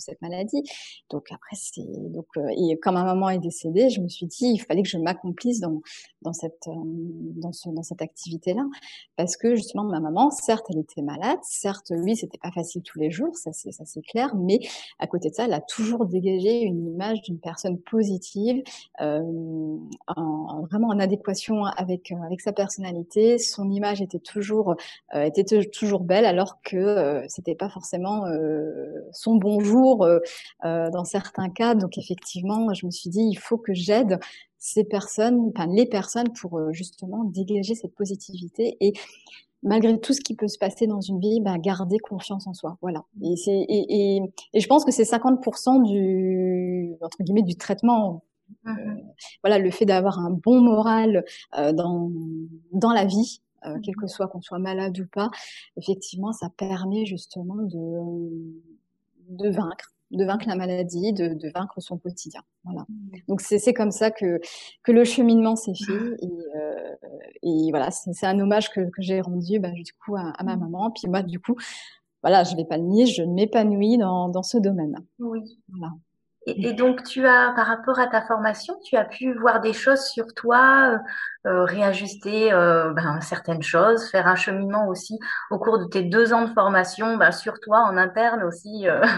cette 0.01 0.21
maladie. 0.21 0.63
Donc 1.09 1.27
après, 1.31 1.55
c'est 1.55 1.81
donc 2.11 2.27
euh, 2.37 2.47
et 2.49 2.77
quand 2.79 2.91
ma 2.91 3.03
maman 3.03 3.29
est 3.29 3.39
décédée, 3.39 3.89
je 3.89 4.01
me 4.01 4.07
suis 4.07 4.25
dit 4.25 4.45
il 4.45 4.59
fallait 4.59 4.83
que 4.83 4.89
je 4.89 4.97
m'accomplisse 4.97 5.59
dans 5.59 5.81
dans 6.21 6.33
cette 6.33 6.67
euh, 6.67 6.73
dans 6.75 7.51
ce 7.51 7.69
dans 7.69 7.83
cette 7.83 8.01
activité 8.01 8.53
là, 8.53 8.65
parce 9.17 9.37
que 9.37 9.55
justement 9.55 9.83
ma 9.83 9.99
maman, 9.99 10.31
certes, 10.31 10.65
elle 10.69 10.79
était 10.79 11.01
malade, 11.01 11.39
certes, 11.43 11.91
lui, 11.91 12.15
c'était 12.15 12.37
pas 12.37 12.51
facile 12.51 12.81
tous 12.83 12.99
les 12.99 13.11
jours, 13.11 13.35
ça 13.35 13.51
c'est 13.53 13.71
ça 13.71 13.85
c'est 13.85 14.01
clair, 14.01 14.35
mais 14.35 14.59
à 14.99 15.07
côté 15.07 15.29
de 15.29 15.35
ça, 15.35 15.45
elle 15.45 15.53
a 15.53 15.61
toujours 15.61 16.05
dégagé 16.05 16.61
une 16.61 16.87
image 16.87 17.21
d'une 17.21 17.39
personne 17.39 17.79
positive, 17.79 18.63
euh, 19.01 19.21
en, 20.07 20.65
vraiment 20.69 20.87
en 20.89 20.99
adéquation 20.99 21.65
avec 21.65 22.11
euh, 22.11 22.15
avec 22.25 22.41
sa 22.41 22.53
personnalité. 22.53 23.37
Son 23.37 23.69
image 23.69 24.01
était 24.01 24.19
toujours 24.19 24.75
euh, 25.15 25.23
était 25.23 25.43
toujours 25.69 26.01
belle, 26.01 26.25
alors 26.25 26.61
que 26.63 27.23
c'était 27.27 27.55
pas 27.55 27.69
forcément 27.69 28.25
son 29.11 29.35
bonjour 29.35 29.82
euh, 30.03 30.19
euh, 30.65 30.89
dans 30.89 31.05
certains 31.05 31.49
cas. 31.49 31.75
Donc 31.75 31.97
effectivement, 31.97 32.73
je 32.73 32.85
me 32.85 32.91
suis 32.91 33.09
dit, 33.09 33.21
il 33.21 33.37
faut 33.37 33.57
que 33.57 33.73
j'aide 33.73 34.19
ces 34.57 34.83
personnes, 34.83 35.51
enfin 35.53 35.67
les 35.67 35.85
personnes, 35.85 36.31
pour 36.33 36.57
euh, 36.57 36.71
justement 36.71 37.23
dégager 37.25 37.75
cette 37.75 37.93
positivité 37.95 38.77
et 38.79 38.93
malgré 39.61 39.97
tout 39.99 40.13
ce 40.13 40.21
qui 40.21 40.35
peut 40.35 40.47
se 40.47 40.57
passer 40.57 40.87
dans 40.87 41.01
une 41.01 41.19
vie, 41.19 41.39
bah, 41.41 41.57
garder 41.57 41.97
confiance 41.97 42.47
en 42.47 42.53
soi. 42.53 42.77
Voilà. 42.81 43.05
Et, 43.21 43.35
et, 43.47 44.15
et, 44.17 44.21
et 44.53 44.59
je 44.59 44.67
pense 44.67 44.85
que 44.85 44.91
c'est 44.91 45.03
50% 45.03 45.83
du 45.83 46.93
entre 47.01 47.23
guillemets 47.23 47.43
du 47.43 47.55
traitement. 47.55 48.23
Mmh 48.65 48.97
voilà, 49.41 49.57
le 49.57 49.71
fait 49.71 49.85
d'avoir 49.85 50.19
un 50.19 50.29
bon 50.29 50.61
moral 50.61 51.25
euh, 51.57 51.73
dans 51.73 52.11
dans 52.71 52.91
la 52.91 53.05
vie, 53.05 53.41
euh, 53.65 53.77
quel 53.83 53.95
que 53.95 54.05
mmh 54.05 54.09
soit 54.09 54.27
qu'on 54.27 54.41
soit 54.41 54.59
malade 54.59 54.97
ou 54.99 55.07
pas, 55.07 55.31
effectivement, 55.77 56.33
ça 56.33 56.49
permet 56.49 57.05
justement 57.05 57.55
de 57.55 58.53
de 59.37 59.49
vaincre 59.49 59.93
de 60.13 60.25
vaincre 60.25 60.47
la 60.47 60.55
maladie, 60.55 61.11
de, 61.11 61.29
de 61.29 61.49
vaincre 61.49 61.81
son 61.81 61.97
quotidien. 61.97 62.41
Voilà. 62.63 62.85
Mmh. 62.87 63.17
Donc 63.27 63.41
c'est 63.41 63.73
comme 63.73 63.91
ça 63.91 64.11
que 64.11 64.39
que 64.83 64.91
le 64.91 65.03
cheminement 65.03 65.55
s'est 65.55 65.73
fait 65.73 66.15
et, 66.21 66.31
euh, 66.55 66.95
et 67.41 67.71
voilà 67.71 67.89
c'est 67.91 68.25
un 68.25 68.39
hommage 68.39 68.69
que, 68.69 68.81
que 68.81 69.01
j'ai 69.01 69.21
rendu 69.21 69.59
bah, 69.59 69.71
du 69.71 69.93
coup 69.93 70.15
à, 70.15 70.31
à, 70.37 70.43
ma 70.43 70.55
mmh. 70.55 70.59
maman. 70.59 70.91
Puis 70.91 71.07
moi 71.07 71.23
du 71.23 71.39
coup 71.39 71.55
voilà 72.21 72.43
je 72.43 72.55
vais 72.55 72.65
pas 72.65 72.77
le 72.77 72.83
nier, 72.83 73.05
je 73.05 73.23
m'épanouis 73.23 73.97
dans 73.97 74.29
dans 74.29 74.43
ce 74.43 74.57
domaine. 74.57 74.95
Oui. 75.19 75.41
Voilà. 75.69 75.93
Et, 76.45 76.73
donc, 76.73 77.03
tu 77.03 77.25
as, 77.25 77.53
par 77.55 77.67
rapport 77.67 77.99
à 77.99 78.07
ta 78.07 78.21
formation, 78.21 78.75
tu 78.83 78.95
as 78.97 79.05
pu 79.05 79.33
voir 79.33 79.61
des 79.61 79.73
choses 79.73 80.01
sur 80.01 80.33
toi, 80.33 80.93
euh, 80.93 80.97
euh, 81.45 81.65
réajuster 81.65 82.53
euh, 82.53 82.93
ben, 82.93 83.19
certaines 83.19 83.61
choses, 83.61 84.09
faire 84.09 84.27
un 84.27 84.35
cheminement 84.35 84.87
aussi 84.87 85.19
au 85.51 85.59
cours 85.59 85.77
de 85.77 85.85
tes 85.85 86.01
deux 86.01 86.31
ans 86.31 86.43
de 86.43 86.53
formation 86.53 87.17
ben, 87.17 87.31
sur 87.31 87.59
toi 87.59 87.79
en 87.79 87.97
interne 87.97 88.43
aussi. 88.43 88.87
Euh. 88.87 89.05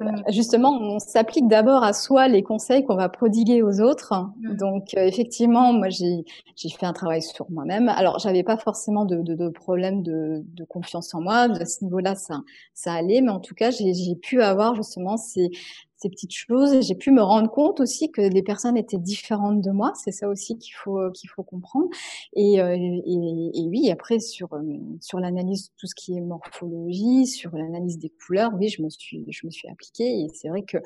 Bah, 0.00 0.12
justement, 0.28 0.78
on 0.80 1.00
s'applique 1.00 1.48
d'abord 1.48 1.82
à 1.82 1.92
soi 1.92 2.28
les 2.28 2.44
conseils 2.44 2.84
qu'on 2.84 2.94
va 2.94 3.08
prodiguer 3.08 3.62
aux 3.62 3.80
autres. 3.80 4.14
Mmh. 4.40 4.54
Donc, 4.54 4.94
effectivement, 4.94 5.72
moi, 5.72 5.88
j'ai 5.88 6.24
fait 6.56 6.86
un 6.86 6.92
travail 6.92 7.20
sur 7.20 7.50
moi-même. 7.50 7.88
Alors, 7.88 8.20
j'avais 8.20 8.44
pas 8.44 8.56
forcément 8.56 9.04
de, 9.06 9.22
de, 9.22 9.34
de 9.34 9.48
problème 9.48 10.04
de, 10.04 10.44
de, 10.54 10.64
confiance 10.64 11.12
en 11.16 11.20
moi. 11.20 11.48
À 11.60 11.64
ce 11.66 11.82
niveau-là, 11.82 12.14
ça, 12.14 12.42
ça 12.74 12.92
allait. 12.92 13.20
Mais 13.22 13.30
en 13.30 13.40
tout 13.40 13.56
cas, 13.56 13.72
j'ai 13.72 14.14
pu 14.22 14.40
avoir 14.40 14.76
justement 14.76 15.16
ces, 15.16 15.50
ces 15.98 16.08
petites 16.08 16.32
choses. 16.32 16.80
J'ai 16.86 16.94
pu 16.94 17.10
me 17.10 17.22
rendre 17.22 17.50
compte 17.50 17.80
aussi 17.80 18.10
que 18.10 18.20
les 18.20 18.42
personnes 18.42 18.76
étaient 18.76 18.98
différentes 18.98 19.60
de 19.60 19.70
moi. 19.70 19.92
C'est 19.94 20.12
ça 20.12 20.28
aussi 20.28 20.58
qu'il 20.58 20.74
faut 20.74 21.10
qu'il 21.12 21.28
faut 21.30 21.42
comprendre. 21.42 21.88
Et, 22.34 22.60
euh, 22.60 22.74
et, 22.76 23.50
et, 23.54 23.68
oui, 23.68 23.90
après 23.90 24.20
sur 24.20 24.52
euh, 24.54 24.62
sur 25.00 25.20
l'analyse 25.20 25.70
tout 25.76 25.86
ce 25.86 25.94
qui 25.94 26.16
est 26.16 26.20
morphologie, 26.20 27.26
sur 27.26 27.54
l'analyse 27.56 27.98
des 27.98 28.10
couleurs, 28.10 28.52
oui, 28.58 28.68
je 28.68 28.82
me 28.82 28.90
suis 28.90 29.24
je 29.28 29.46
me 29.46 29.50
suis 29.50 29.68
appliquée. 29.68 30.22
Et 30.22 30.28
c'est 30.34 30.48
vrai 30.48 30.62
que 30.62 30.78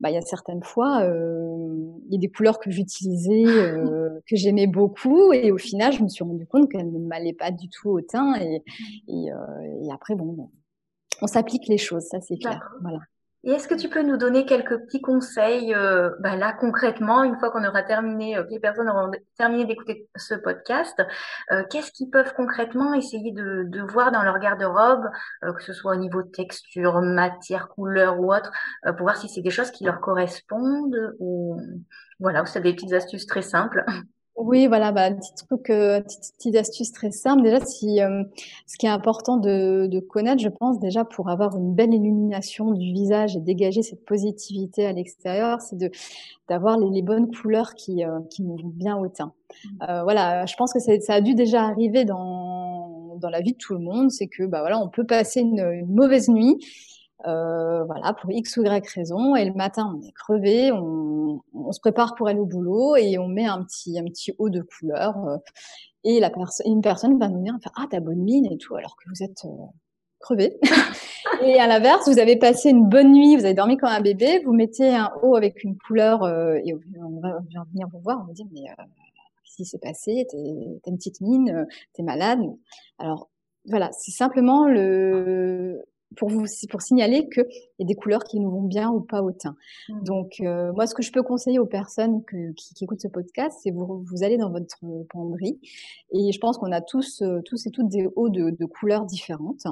bah, 0.00 0.10
il 0.10 0.14
y 0.14 0.18
a 0.18 0.22
certaines 0.22 0.62
fois, 0.62 1.02
euh, 1.02 1.74
il 2.06 2.12
y 2.12 2.16
a 2.16 2.20
des 2.20 2.28
couleurs 2.28 2.58
que 2.58 2.70
j'utilisais, 2.70 3.46
euh, 3.46 4.20
que 4.28 4.36
j'aimais 4.36 4.66
beaucoup, 4.66 5.32
et 5.32 5.50
au 5.50 5.56
final, 5.56 5.92
je 5.92 6.02
me 6.02 6.08
suis 6.08 6.22
rendu 6.22 6.46
compte 6.46 6.70
qu'elles 6.70 6.92
ne 6.92 6.98
m'allaient 6.98 7.32
pas 7.32 7.50
du 7.50 7.68
tout 7.70 7.88
au 7.88 8.00
teint. 8.02 8.34
Et, 8.40 8.62
et, 9.08 9.32
euh, 9.32 9.82
et 9.82 9.90
après, 9.90 10.14
bon, 10.14 10.50
on 11.22 11.26
s'applique 11.26 11.66
les 11.68 11.78
choses, 11.78 12.04
ça 12.04 12.20
c'est 12.20 12.36
clair. 12.36 12.70
Voilà. 12.82 12.98
Et 13.46 13.50
est-ce 13.52 13.68
que 13.68 13.74
tu 13.74 13.88
peux 13.88 14.02
nous 14.02 14.16
donner 14.16 14.44
quelques 14.44 14.76
petits 14.76 15.00
conseils, 15.00 15.72
euh, 15.72 16.10
bah 16.18 16.34
là 16.34 16.52
concrètement, 16.52 17.22
une 17.22 17.38
fois 17.38 17.52
qu'on 17.52 17.64
aura 17.64 17.84
terminé, 17.84 18.36
euh, 18.36 18.42
que 18.42 18.50
les 18.50 18.58
personnes 18.58 18.88
auront 18.88 19.08
terminé 19.38 19.64
d'écouter 19.64 20.08
ce 20.16 20.34
podcast, 20.34 21.00
euh, 21.52 21.62
qu'est-ce 21.70 21.92
qu'ils 21.92 22.10
peuvent 22.10 22.34
concrètement 22.34 22.92
essayer 22.92 23.30
de, 23.30 23.80
voir 23.88 24.10
dans 24.10 24.24
leur 24.24 24.40
garde-robe, 24.40 25.08
euh, 25.44 25.52
que 25.52 25.62
ce 25.62 25.72
soit 25.72 25.92
au 25.92 25.96
niveau 25.96 26.24
texture, 26.24 27.00
matière, 27.02 27.68
couleur 27.68 28.18
ou 28.18 28.34
autre, 28.34 28.50
pour 28.82 29.02
voir 29.02 29.16
si 29.16 29.28
c'est 29.28 29.42
des 29.42 29.50
choses 29.50 29.70
qui 29.70 29.84
leur 29.84 30.00
correspondent 30.00 31.14
ou 31.20 31.60
voilà, 32.18 32.42
ou 32.42 32.46
c'est 32.46 32.60
des 32.60 32.74
petites 32.74 32.94
astuces 32.94 33.26
très 33.26 33.42
simples? 33.42 33.84
Oui, 34.36 34.66
voilà, 34.66 34.92
bah, 34.92 35.10
petit 35.10 35.34
truc, 35.34 35.70
euh, 35.70 36.02
petite, 36.02 36.56
astuce 36.56 36.92
très 36.92 37.10
simple. 37.10 37.42
Déjà, 37.42 37.64
si, 37.64 38.02
euh, 38.02 38.22
ce 38.66 38.76
qui 38.76 38.84
est 38.84 38.90
important 38.90 39.38
de, 39.38 39.86
de, 39.86 39.98
connaître, 39.98 40.42
je 40.42 40.50
pense, 40.50 40.78
déjà 40.78 41.06
pour 41.06 41.30
avoir 41.30 41.56
une 41.56 41.74
belle 41.74 41.94
illumination 41.94 42.72
du 42.72 42.92
visage 42.92 43.34
et 43.34 43.40
dégager 43.40 43.82
cette 43.82 44.04
positivité 44.04 44.84
à 44.84 44.92
l'extérieur, 44.92 45.62
c'est 45.62 45.76
de 45.76 45.90
d'avoir 46.48 46.78
les, 46.78 46.90
les, 46.90 47.02
bonnes 47.02 47.34
couleurs 47.34 47.74
qui, 47.74 48.04
euh, 48.04 48.20
qui 48.30 48.42
nous 48.42 48.56
vont 48.56 48.68
bien 48.68 48.96
au 48.96 49.08
teint. 49.08 49.32
Mmh. 49.64 49.68
Euh, 49.88 50.02
voilà, 50.02 50.44
je 50.46 50.54
pense 50.56 50.72
que 50.72 50.78
ça 50.78 51.14
a 51.14 51.20
dû 51.20 51.34
déjà 51.34 51.62
arriver 51.62 52.04
dans, 52.04 53.16
dans 53.16 53.30
la 53.30 53.40
vie 53.40 53.52
de 53.52 53.58
tout 53.58 53.72
le 53.72 53.80
monde, 53.80 54.10
c'est 54.10 54.28
que 54.28 54.44
bah 54.44 54.60
voilà, 54.60 54.78
on 54.78 54.88
peut 54.88 55.04
passer 55.04 55.40
une, 55.40 55.60
une 55.60 55.92
mauvaise 55.92 56.28
nuit 56.28 56.58
euh, 57.24 57.84
voilà, 57.84 58.12
pour 58.12 58.30
X 58.30 58.56
ou 58.56 58.64
Y 58.64 58.86
raison. 58.94 59.36
Et 59.36 59.44
le 59.44 59.54
matin, 59.54 59.94
on 59.96 60.06
est 60.06 60.12
crevé, 60.12 60.72
on, 60.72 61.40
on, 61.54 61.72
se 61.72 61.80
prépare 61.80 62.14
pour 62.14 62.28
aller 62.28 62.40
au 62.40 62.46
boulot 62.46 62.96
et 62.96 63.18
on 63.18 63.28
met 63.28 63.46
un 63.46 63.62
petit, 63.62 63.98
un 63.98 64.04
petit 64.04 64.34
haut 64.38 64.50
de 64.50 64.60
couleur. 64.60 65.16
Euh, 65.26 65.38
et 66.06 66.20
la 66.20 66.30
personne, 66.30 66.70
une 66.70 66.82
personne 66.82 67.18
va 67.18 67.28
nous 67.28 67.42
dire, 67.42 67.58
ah, 67.74 67.86
t'as 67.90 67.98
bonne 67.98 68.22
mine 68.22 68.46
et 68.46 68.58
tout, 68.58 68.76
alors 68.76 68.96
que 68.96 69.08
vous 69.08 69.24
êtes 69.24 69.44
euh, 69.44 69.66
crevé. 70.20 70.56
et 71.42 71.58
à 71.58 71.66
l'inverse, 71.66 72.08
vous 72.08 72.20
avez 72.20 72.36
passé 72.36 72.70
une 72.70 72.88
bonne 72.88 73.12
nuit, 73.12 73.34
vous 73.34 73.44
avez 73.44 73.54
dormi 73.54 73.76
comme 73.76 73.88
un 73.88 74.00
bébé, 74.00 74.40
vous 74.44 74.52
mettez 74.52 74.94
un 74.94 75.10
haut 75.22 75.34
avec 75.34 75.64
une 75.64 75.76
couleur 75.76 76.22
euh, 76.22 76.60
et 76.64 76.74
on 76.74 77.20
va, 77.20 77.40
venir 77.72 77.88
vous 77.92 77.98
voir, 77.98 78.20
on 78.22 78.26
va 78.28 78.32
dire, 78.34 78.46
mais 78.52 78.70
euh, 78.70 78.84
qu'est-ce 79.42 79.56
qui 79.56 79.64
s'est 79.64 79.80
passé? 79.80 80.28
T'as 80.30 80.38
une 80.38 80.96
petite 80.96 81.20
mine, 81.20 81.66
t'es 81.92 82.04
malade. 82.04 82.38
Alors, 83.00 83.28
voilà, 83.64 83.90
c'est 83.90 84.12
simplement 84.12 84.68
le, 84.68 85.82
pour 86.16 86.28
vous 86.28 86.44
pour 86.70 86.82
signaler 86.82 87.28
qu'il 87.28 87.46
y 87.78 87.82
a 87.82 87.86
des 87.86 87.94
couleurs 87.94 88.24
qui 88.24 88.38
nous 88.38 88.50
vont 88.50 88.62
bien 88.62 88.90
ou 88.90 89.00
pas 89.00 89.22
au 89.22 89.32
teint. 89.32 89.56
Mmh. 89.88 90.04
Donc 90.04 90.34
euh, 90.40 90.72
moi 90.72 90.86
ce 90.86 90.94
que 90.94 91.02
je 91.02 91.12
peux 91.12 91.22
conseiller 91.22 91.58
aux 91.58 91.66
personnes 91.66 92.24
que, 92.24 92.52
qui, 92.52 92.74
qui, 92.74 92.84
écoutent 92.84 93.00
ce 93.00 93.08
podcast, 93.08 93.58
c'est 93.62 93.70
vous 93.70 94.04
vous 94.04 94.22
allez 94.22 94.36
dans 94.36 94.50
votre 94.50 94.78
penderie 95.10 95.58
et 96.12 96.32
je 96.32 96.38
pense 96.38 96.58
qu'on 96.58 96.72
a 96.72 96.80
tous 96.80 97.22
euh, 97.22 97.40
tous 97.44 97.66
et 97.66 97.70
toutes 97.70 97.88
des 97.88 98.08
hauts 98.16 98.28
de, 98.28 98.50
de, 98.50 98.64
couleurs 98.66 99.04
différentes. 99.04 99.66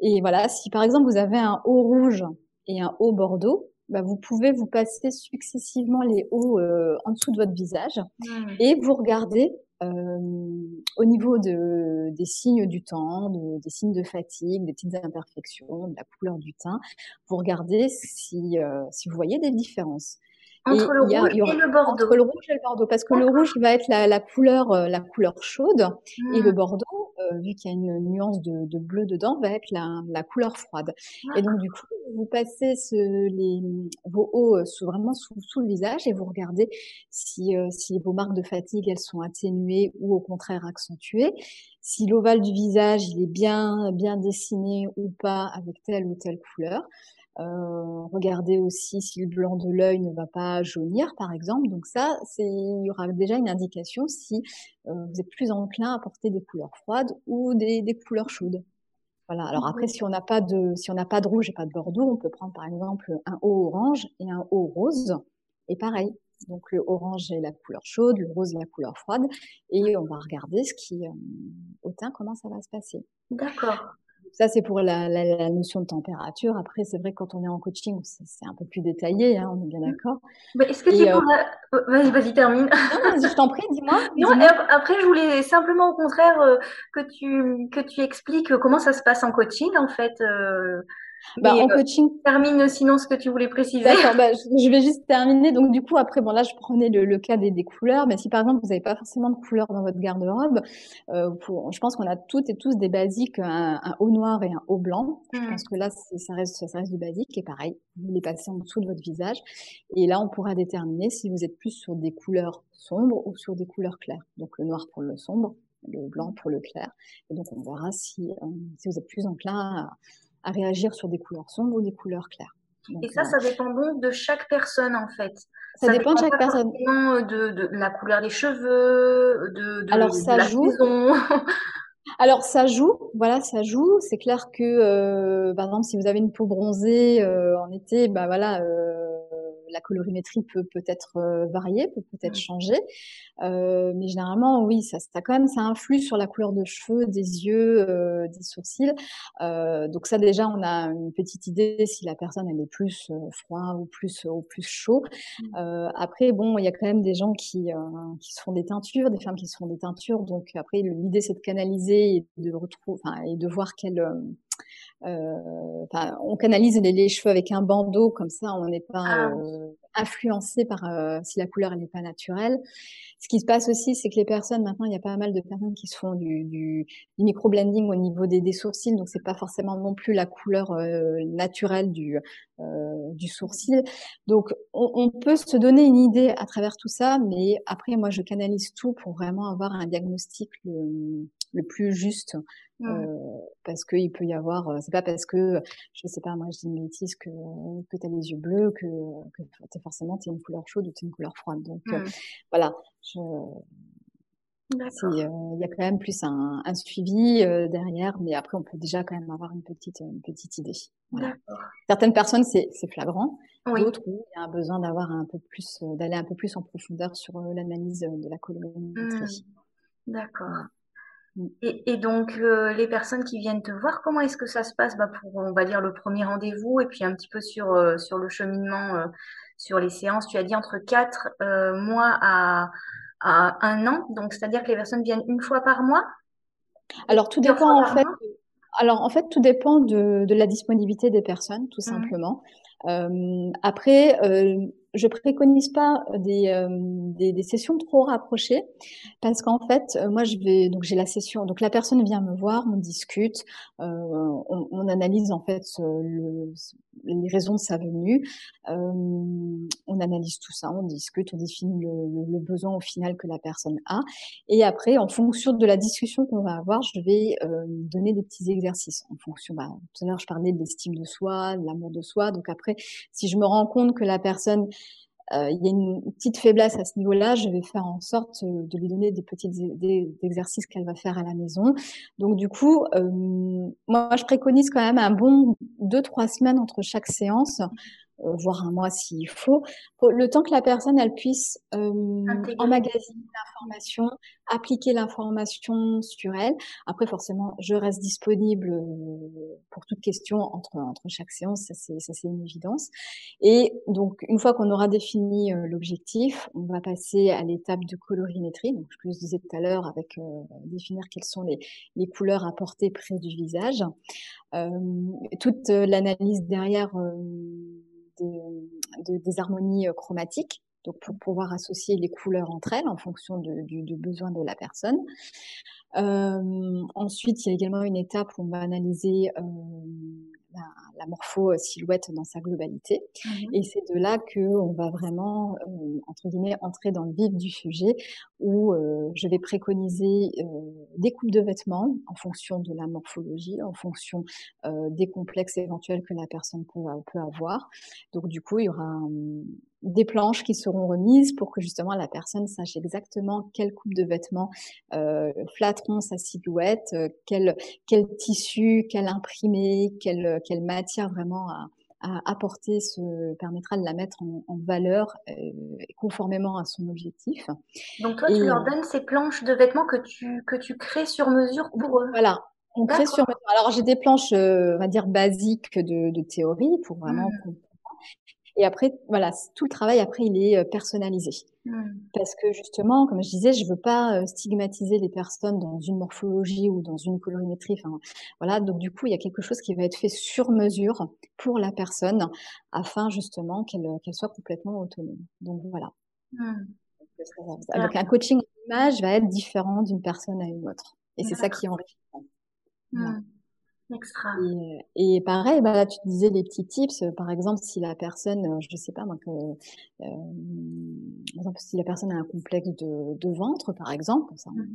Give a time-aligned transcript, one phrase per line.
[0.00, 2.24] Et voilà, si par exemple vous avez un haut rouge
[2.66, 7.30] et un haut bordeaux, bah, vous pouvez vous passer successivement les hauts euh, en dessous
[7.30, 8.46] de votre visage mmh.
[8.60, 14.64] et vous regardez au niveau de, des signes du temps, de, des signes de fatigue,
[14.64, 16.80] des petites imperfections, de la couleur du teint.
[17.28, 20.18] Vous regardez si, euh, si vous voyez des différences.
[20.66, 22.04] Entre le rouge et le bordeaux.
[22.04, 24.72] Entre le rouge et le bordeaux, parce que le rouge va être la, la couleur,
[24.72, 25.96] euh, la couleur chaude,
[26.34, 26.54] et le mmh.
[26.54, 30.02] bordeaux, euh, vu qu'il y a une nuance de, de, bleu dedans, va être la,
[30.08, 30.92] la couleur froide.
[31.36, 33.62] Et donc du coup, vous passez ce, les,
[34.06, 36.68] vos hauts euh, sous, vraiment sous, sous, le visage et vous regardez
[37.10, 41.32] si, si vos marques de fatigue elles sont atténuées ou au contraire accentuées.
[41.80, 46.38] Si l'ovale du visage il est bien bien dessiné ou pas avec telle ou telle
[46.54, 46.82] couleur.
[47.38, 51.68] Euh, regardez aussi si le blanc de l'œil ne va pas jaunir, par exemple.
[51.68, 54.42] Donc ça, c'est, il y aura déjà une indication si
[54.86, 58.62] euh, vous êtes plus enclin à porter des couleurs froides ou des, des couleurs chaudes.
[59.28, 59.44] Voilà.
[59.46, 61.66] Alors après, si on n'a pas de, si on n'a pas de rouge et pas
[61.66, 65.14] de bordeaux, on peut prendre par exemple un haut orange et un haut rose.
[65.68, 66.14] Et pareil.
[66.48, 69.22] Donc le orange est la couleur chaude, le rose est la couleur froide,
[69.70, 71.10] et on va regarder ce qui, euh,
[71.82, 73.04] au teint, comment ça va se passer.
[73.30, 73.94] D'accord.
[74.36, 76.58] Ça, c'est pour la, la, la, notion de température.
[76.58, 79.50] Après, c'est vrai que quand on est en coaching, c'est un peu plus détaillé, hein,
[79.50, 79.92] on est bien mmh.
[79.92, 80.20] d'accord.
[80.60, 81.82] Est-ce que tu euh...
[81.88, 82.64] Vas-y, vas-y, termine.
[82.66, 83.98] Non, je t'en prie, dis-moi.
[84.18, 84.28] non,
[84.68, 86.56] après, je voulais simplement, au contraire, euh,
[86.92, 90.20] que tu que tu expliques comment ça se passe en coaching, en fait.
[90.20, 90.82] Euh,
[91.38, 92.10] bah, en euh, coaching.
[92.24, 93.84] termine sinon ce que tu voulais préciser.
[93.84, 95.52] D'accord, bah, je vais juste terminer.
[95.52, 98.06] Donc, du coup, après, bon, là, je prenais le, le cas des, des, couleurs.
[98.06, 100.60] Mais si, par exemple, vous n'avez pas forcément de couleurs dans votre garde-robe,
[101.10, 101.30] euh,
[101.70, 104.62] je pense qu'on a toutes et tous des basiques, un, un, haut noir et un
[104.68, 105.22] haut blanc.
[105.32, 105.48] Je mmh.
[105.50, 107.36] pense que là, ça reste, ça reste du basique.
[107.36, 109.42] Et pareil, vous les passez en dessous de votre visage.
[109.94, 113.56] Et là, on pourra déterminer si vous êtes plus sur des couleurs sombres ou sur
[113.56, 114.24] des couleurs claires.
[114.36, 115.54] Donc, le noir pour le sombre,
[115.88, 116.90] le blanc pour le clair.
[117.30, 118.46] Et donc, on verra si, euh,
[118.78, 119.96] si vous êtes plus enclin à
[120.46, 122.54] à réagir sur des couleurs sombres ou des couleurs claires.
[123.02, 125.34] et ça, euh, ça dépend donc de chaque personne en fait.
[125.74, 126.72] Ça, dépend, de chaque personne.
[126.72, 130.70] De, de, la couleur des cheveux, de, de, Alors, ça la joue.
[130.70, 131.12] saison.
[132.18, 133.98] Alors ça joue, voilà, ça joue.
[134.00, 138.08] C'est clair que, euh, par exemple, si vous avez une peau bronzée euh, en été,
[138.08, 138.85] bah voilà, euh,
[139.70, 142.36] la colorimétrie peut peut-être euh, varier, peut peut-être mmh.
[142.36, 142.80] changer,
[143.42, 147.06] euh, mais généralement oui, ça, ça quand même ça influe sur la couleur de cheveux,
[147.06, 148.92] des yeux, euh, des sourcils.
[149.40, 153.76] donc ça déjà on a une petite idée si la personne elle est plus froid
[153.78, 155.04] ou plus ou plus chaud.
[155.40, 155.90] Mmh.
[155.94, 157.68] après bon, il y a quand même des gens qui
[158.20, 160.20] qui se font des teintures, des femmes qui se font des teintures.
[160.20, 164.02] Donc après l'idée c'est de canaliser et de retrouver, et de voir quelle
[165.04, 165.86] euh,
[166.20, 169.30] on canalise les, les, cheveux avec un bandeau, comme ça on n'est pas ah.
[169.30, 172.58] euh, influencé par euh, si la couleur n'est pas naturelle.
[173.18, 175.32] Ce qui se passe aussi, c'est que les personnes maintenant, il y a pas mal
[175.32, 176.86] de personnes qui se font du, du,
[177.18, 180.72] du micro-blending au niveau des, des sourcils, donc c'est pas forcément non plus la couleur
[180.72, 182.18] euh, naturelle du,
[182.60, 183.82] euh, du sourcil.
[184.26, 188.10] Donc on, on, peut se donner une idée à travers tout ça, mais après moi
[188.10, 192.36] je canalise tout pour vraiment avoir un diagnostic le, le plus juste
[192.78, 192.88] Mmh.
[192.88, 195.62] Euh, parce qu'il peut y avoir, euh, c'est pas parce que,
[195.94, 197.30] je sais pas, moi je dis une bêtise que,
[197.90, 198.86] que tu as les yeux bleus, que,
[199.34, 201.62] que es forcément tu une couleur chaude ou tu une couleur froide.
[201.62, 202.04] Donc euh,
[202.52, 203.18] voilà, je,
[204.74, 207.38] il y a quand même plus un, un suivi
[207.70, 210.72] derrière, mais après on peut déjà quand même avoir une petite, une petite idée.
[211.12, 211.34] Voilà.
[211.88, 213.80] Certaines personnes c'est flagrant, oui.
[213.80, 216.62] d'autres il y a un besoin d'avoir un peu plus, d'aller un peu plus en
[216.62, 219.46] profondeur sur l'analyse de la colorimétrie.
[220.06, 220.12] Mmh.
[220.12, 220.66] D'accord.
[221.60, 224.74] Et, et, donc, euh, les personnes qui viennent te voir, comment est-ce que ça se
[224.74, 224.96] passe?
[224.96, 227.98] Bah, pour, on va dire, le premier rendez-vous et puis un petit peu sur, euh,
[227.98, 229.06] sur le cheminement, euh,
[229.56, 231.28] sur les séances Tu as dit entre 4
[231.74, 232.70] mois à,
[233.20, 236.04] à un an, donc c'est-à-dire que les personnes viennent une fois par mois?
[237.08, 238.06] Alors, tout dépend en fait.
[238.78, 241.92] Alors, en fait, tout dépend de, de la disponibilité des personnes, tout mmh.
[241.92, 242.42] simplement.
[243.62, 244.18] après,
[244.96, 248.64] je préconise pas des, euh, des, des, sessions trop rapprochées
[249.20, 252.20] parce qu'en fait, euh, moi, je vais donc j'ai la session, donc la personne vient
[252.20, 253.44] me voir, on discute,
[253.80, 256.52] euh, on, on, analyse en fait le,
[257.04, 258.26] les raisons de sa venue,
[258.66, 263.38] on analyse tout ça, on discute, on définit le, le, besoin au final que la
[263.38, 264.00] personne a,
[264.48, 268.50] et après, en fonction de la discussion qu'on va avoir, je vais donner des petits
[268.50, 269.54] exercices en fonction.
[269.54, 272.48] Bah, tout à l'heure, je parlais de l'estime de soi, de l'amour de soi, donc
[272.48, 272.76] après,
[273.12, 274.68] si je me rends compte que la personne
[275.32, 278.42] euh, il y a une petite faiblesse à ce niveau-là, je vais faire en sorte
[278.44, 281.74] euh, de lui donner des petits des, exercices qu'elle va faire à la maison.
[282.18, 283.10] Donc du coup, euh,
[283.88, 287.60] moi je préconise quand même un bon deux trois semaines entre chaque séance
[288.18, 289.62] voire un mois s'il faut,
[290.02, 292.24] le temps que la personne elle puisse euh,
[292.58, 294.10] emmagasiner l'information,
[294.48, 296.54] appliquer l'information sur elle.
[296.86, 301.98] Après, forcément, je reste disponible euh, pour toute question entre entre chaque séance, ça c'est
[302.00, 302.90] ça c'est une évidence.
[303.40, 307.96] Et donc, une fois qu'on aura défini euh, l'objectif, on va passer à l'étape de
[307.96, 308.72] colorimétrie.
[308.72, 310.18] Donc, je vous disais tout à l'heure, avec
[310.64, 311.58] définir quelles sont les
[311.96, 313.82] les couleurs apportées près du visage.
[315.40, 316.90] toute l'analyse derrière
[318.18, 323.82] des harmonies euh, chromatiques, donc pour pouvoir associer les couleurs entre elles en fonction du,
[323.82, 324.98] du besoin de la personne.
[325.96, 329.42] Euh, ensuite, il y a également une étape où on va analyser euh,
[330.54, 330.62] la,
[330.98, 333.02] la morpho-silhouette dans sa globalité.
[333.24, 337.12] Mmh Et c'est de là que on va vraiment, euh, entre guillemets, entrer dans le
[337.12, 337.96] vif du sujet,
[338.40, 340.44] où euh, je vais préconiser euh,
[340.98, 344.24] des coupes de vêtements en fonction de la morphologie, en fonction
[344.90, 346.80] des complexes éventuels que la personne peut,
[347.12, 347.68] peut avoir.
[348.12, 349.00] Donc du coup, il y aura
[349.82, 354.04] des planches qui seront remises pour que justement la personne sache exactement quelle coupe de
[354.04, 354.50] vêtements
[354.94, 355.32] euh,
[356.00, 361.68] sa silhouette, euh, quel, quel tissu, quel imprimé, quelle, quelle matière vraiment à,
[362.00, 365.34] à apporter se permettra de la mettre en, en valeur euh,
[365.96, 367.46] conformément à son objectif.
[368.00, 371.30] Donc toi, tu leur donnes ces planches de vêtements que tu, que tu crées sur
[371.30, 372.44] mesure pour eux Voilà,
[372.74, 373.40] on crée sur mesure.
[373.48, 377.54] Alors j'ai des planches, euh, on va dire basiques de, de théorie pour vraiment mmh.
[378.58, 381.30] Et après, voilà, tout le travail après, il est euh, personnalisé.
[381.66, 381.82] Mmh.
[382.14, 385.98] Parce que justement, comme je disais, je veux pas euh, stigmatiser les personnes dans une
[385.98, 387.74] morphologie ou dans une colorimétrie.
[387.78, 387.98] Enfin,
[388.40, 388.60] voilà.
[388.60, 391.58] Donc du coup, il y a quelque chose qui va être fait sur mesure pour
[391.58, 392.30] la personne,
[392.72, 395.18] afin justement qu'elle qu'elle soit complètement autonome.
[395.42, 395.92] Donc voilà.
[396.32, 396.66] Mmh.
[397.76, 400.96] Donc un coaching image va être différent d'une personne à une autre.
[401.18, 402.24] Et c'est ça qui est enrichissant.
[403.94, 404.30] Extra.
[404.96, 407.04] Et, et pareil, bah là, tu disais les petits tips.
[407.16, 409.54] Par exemple, si la personne, euh, je sais pas moi, que, euh,
[410.00, 414.66] par exemple, si la personne a un complexe de, de ventre, par exemple, ça, mmh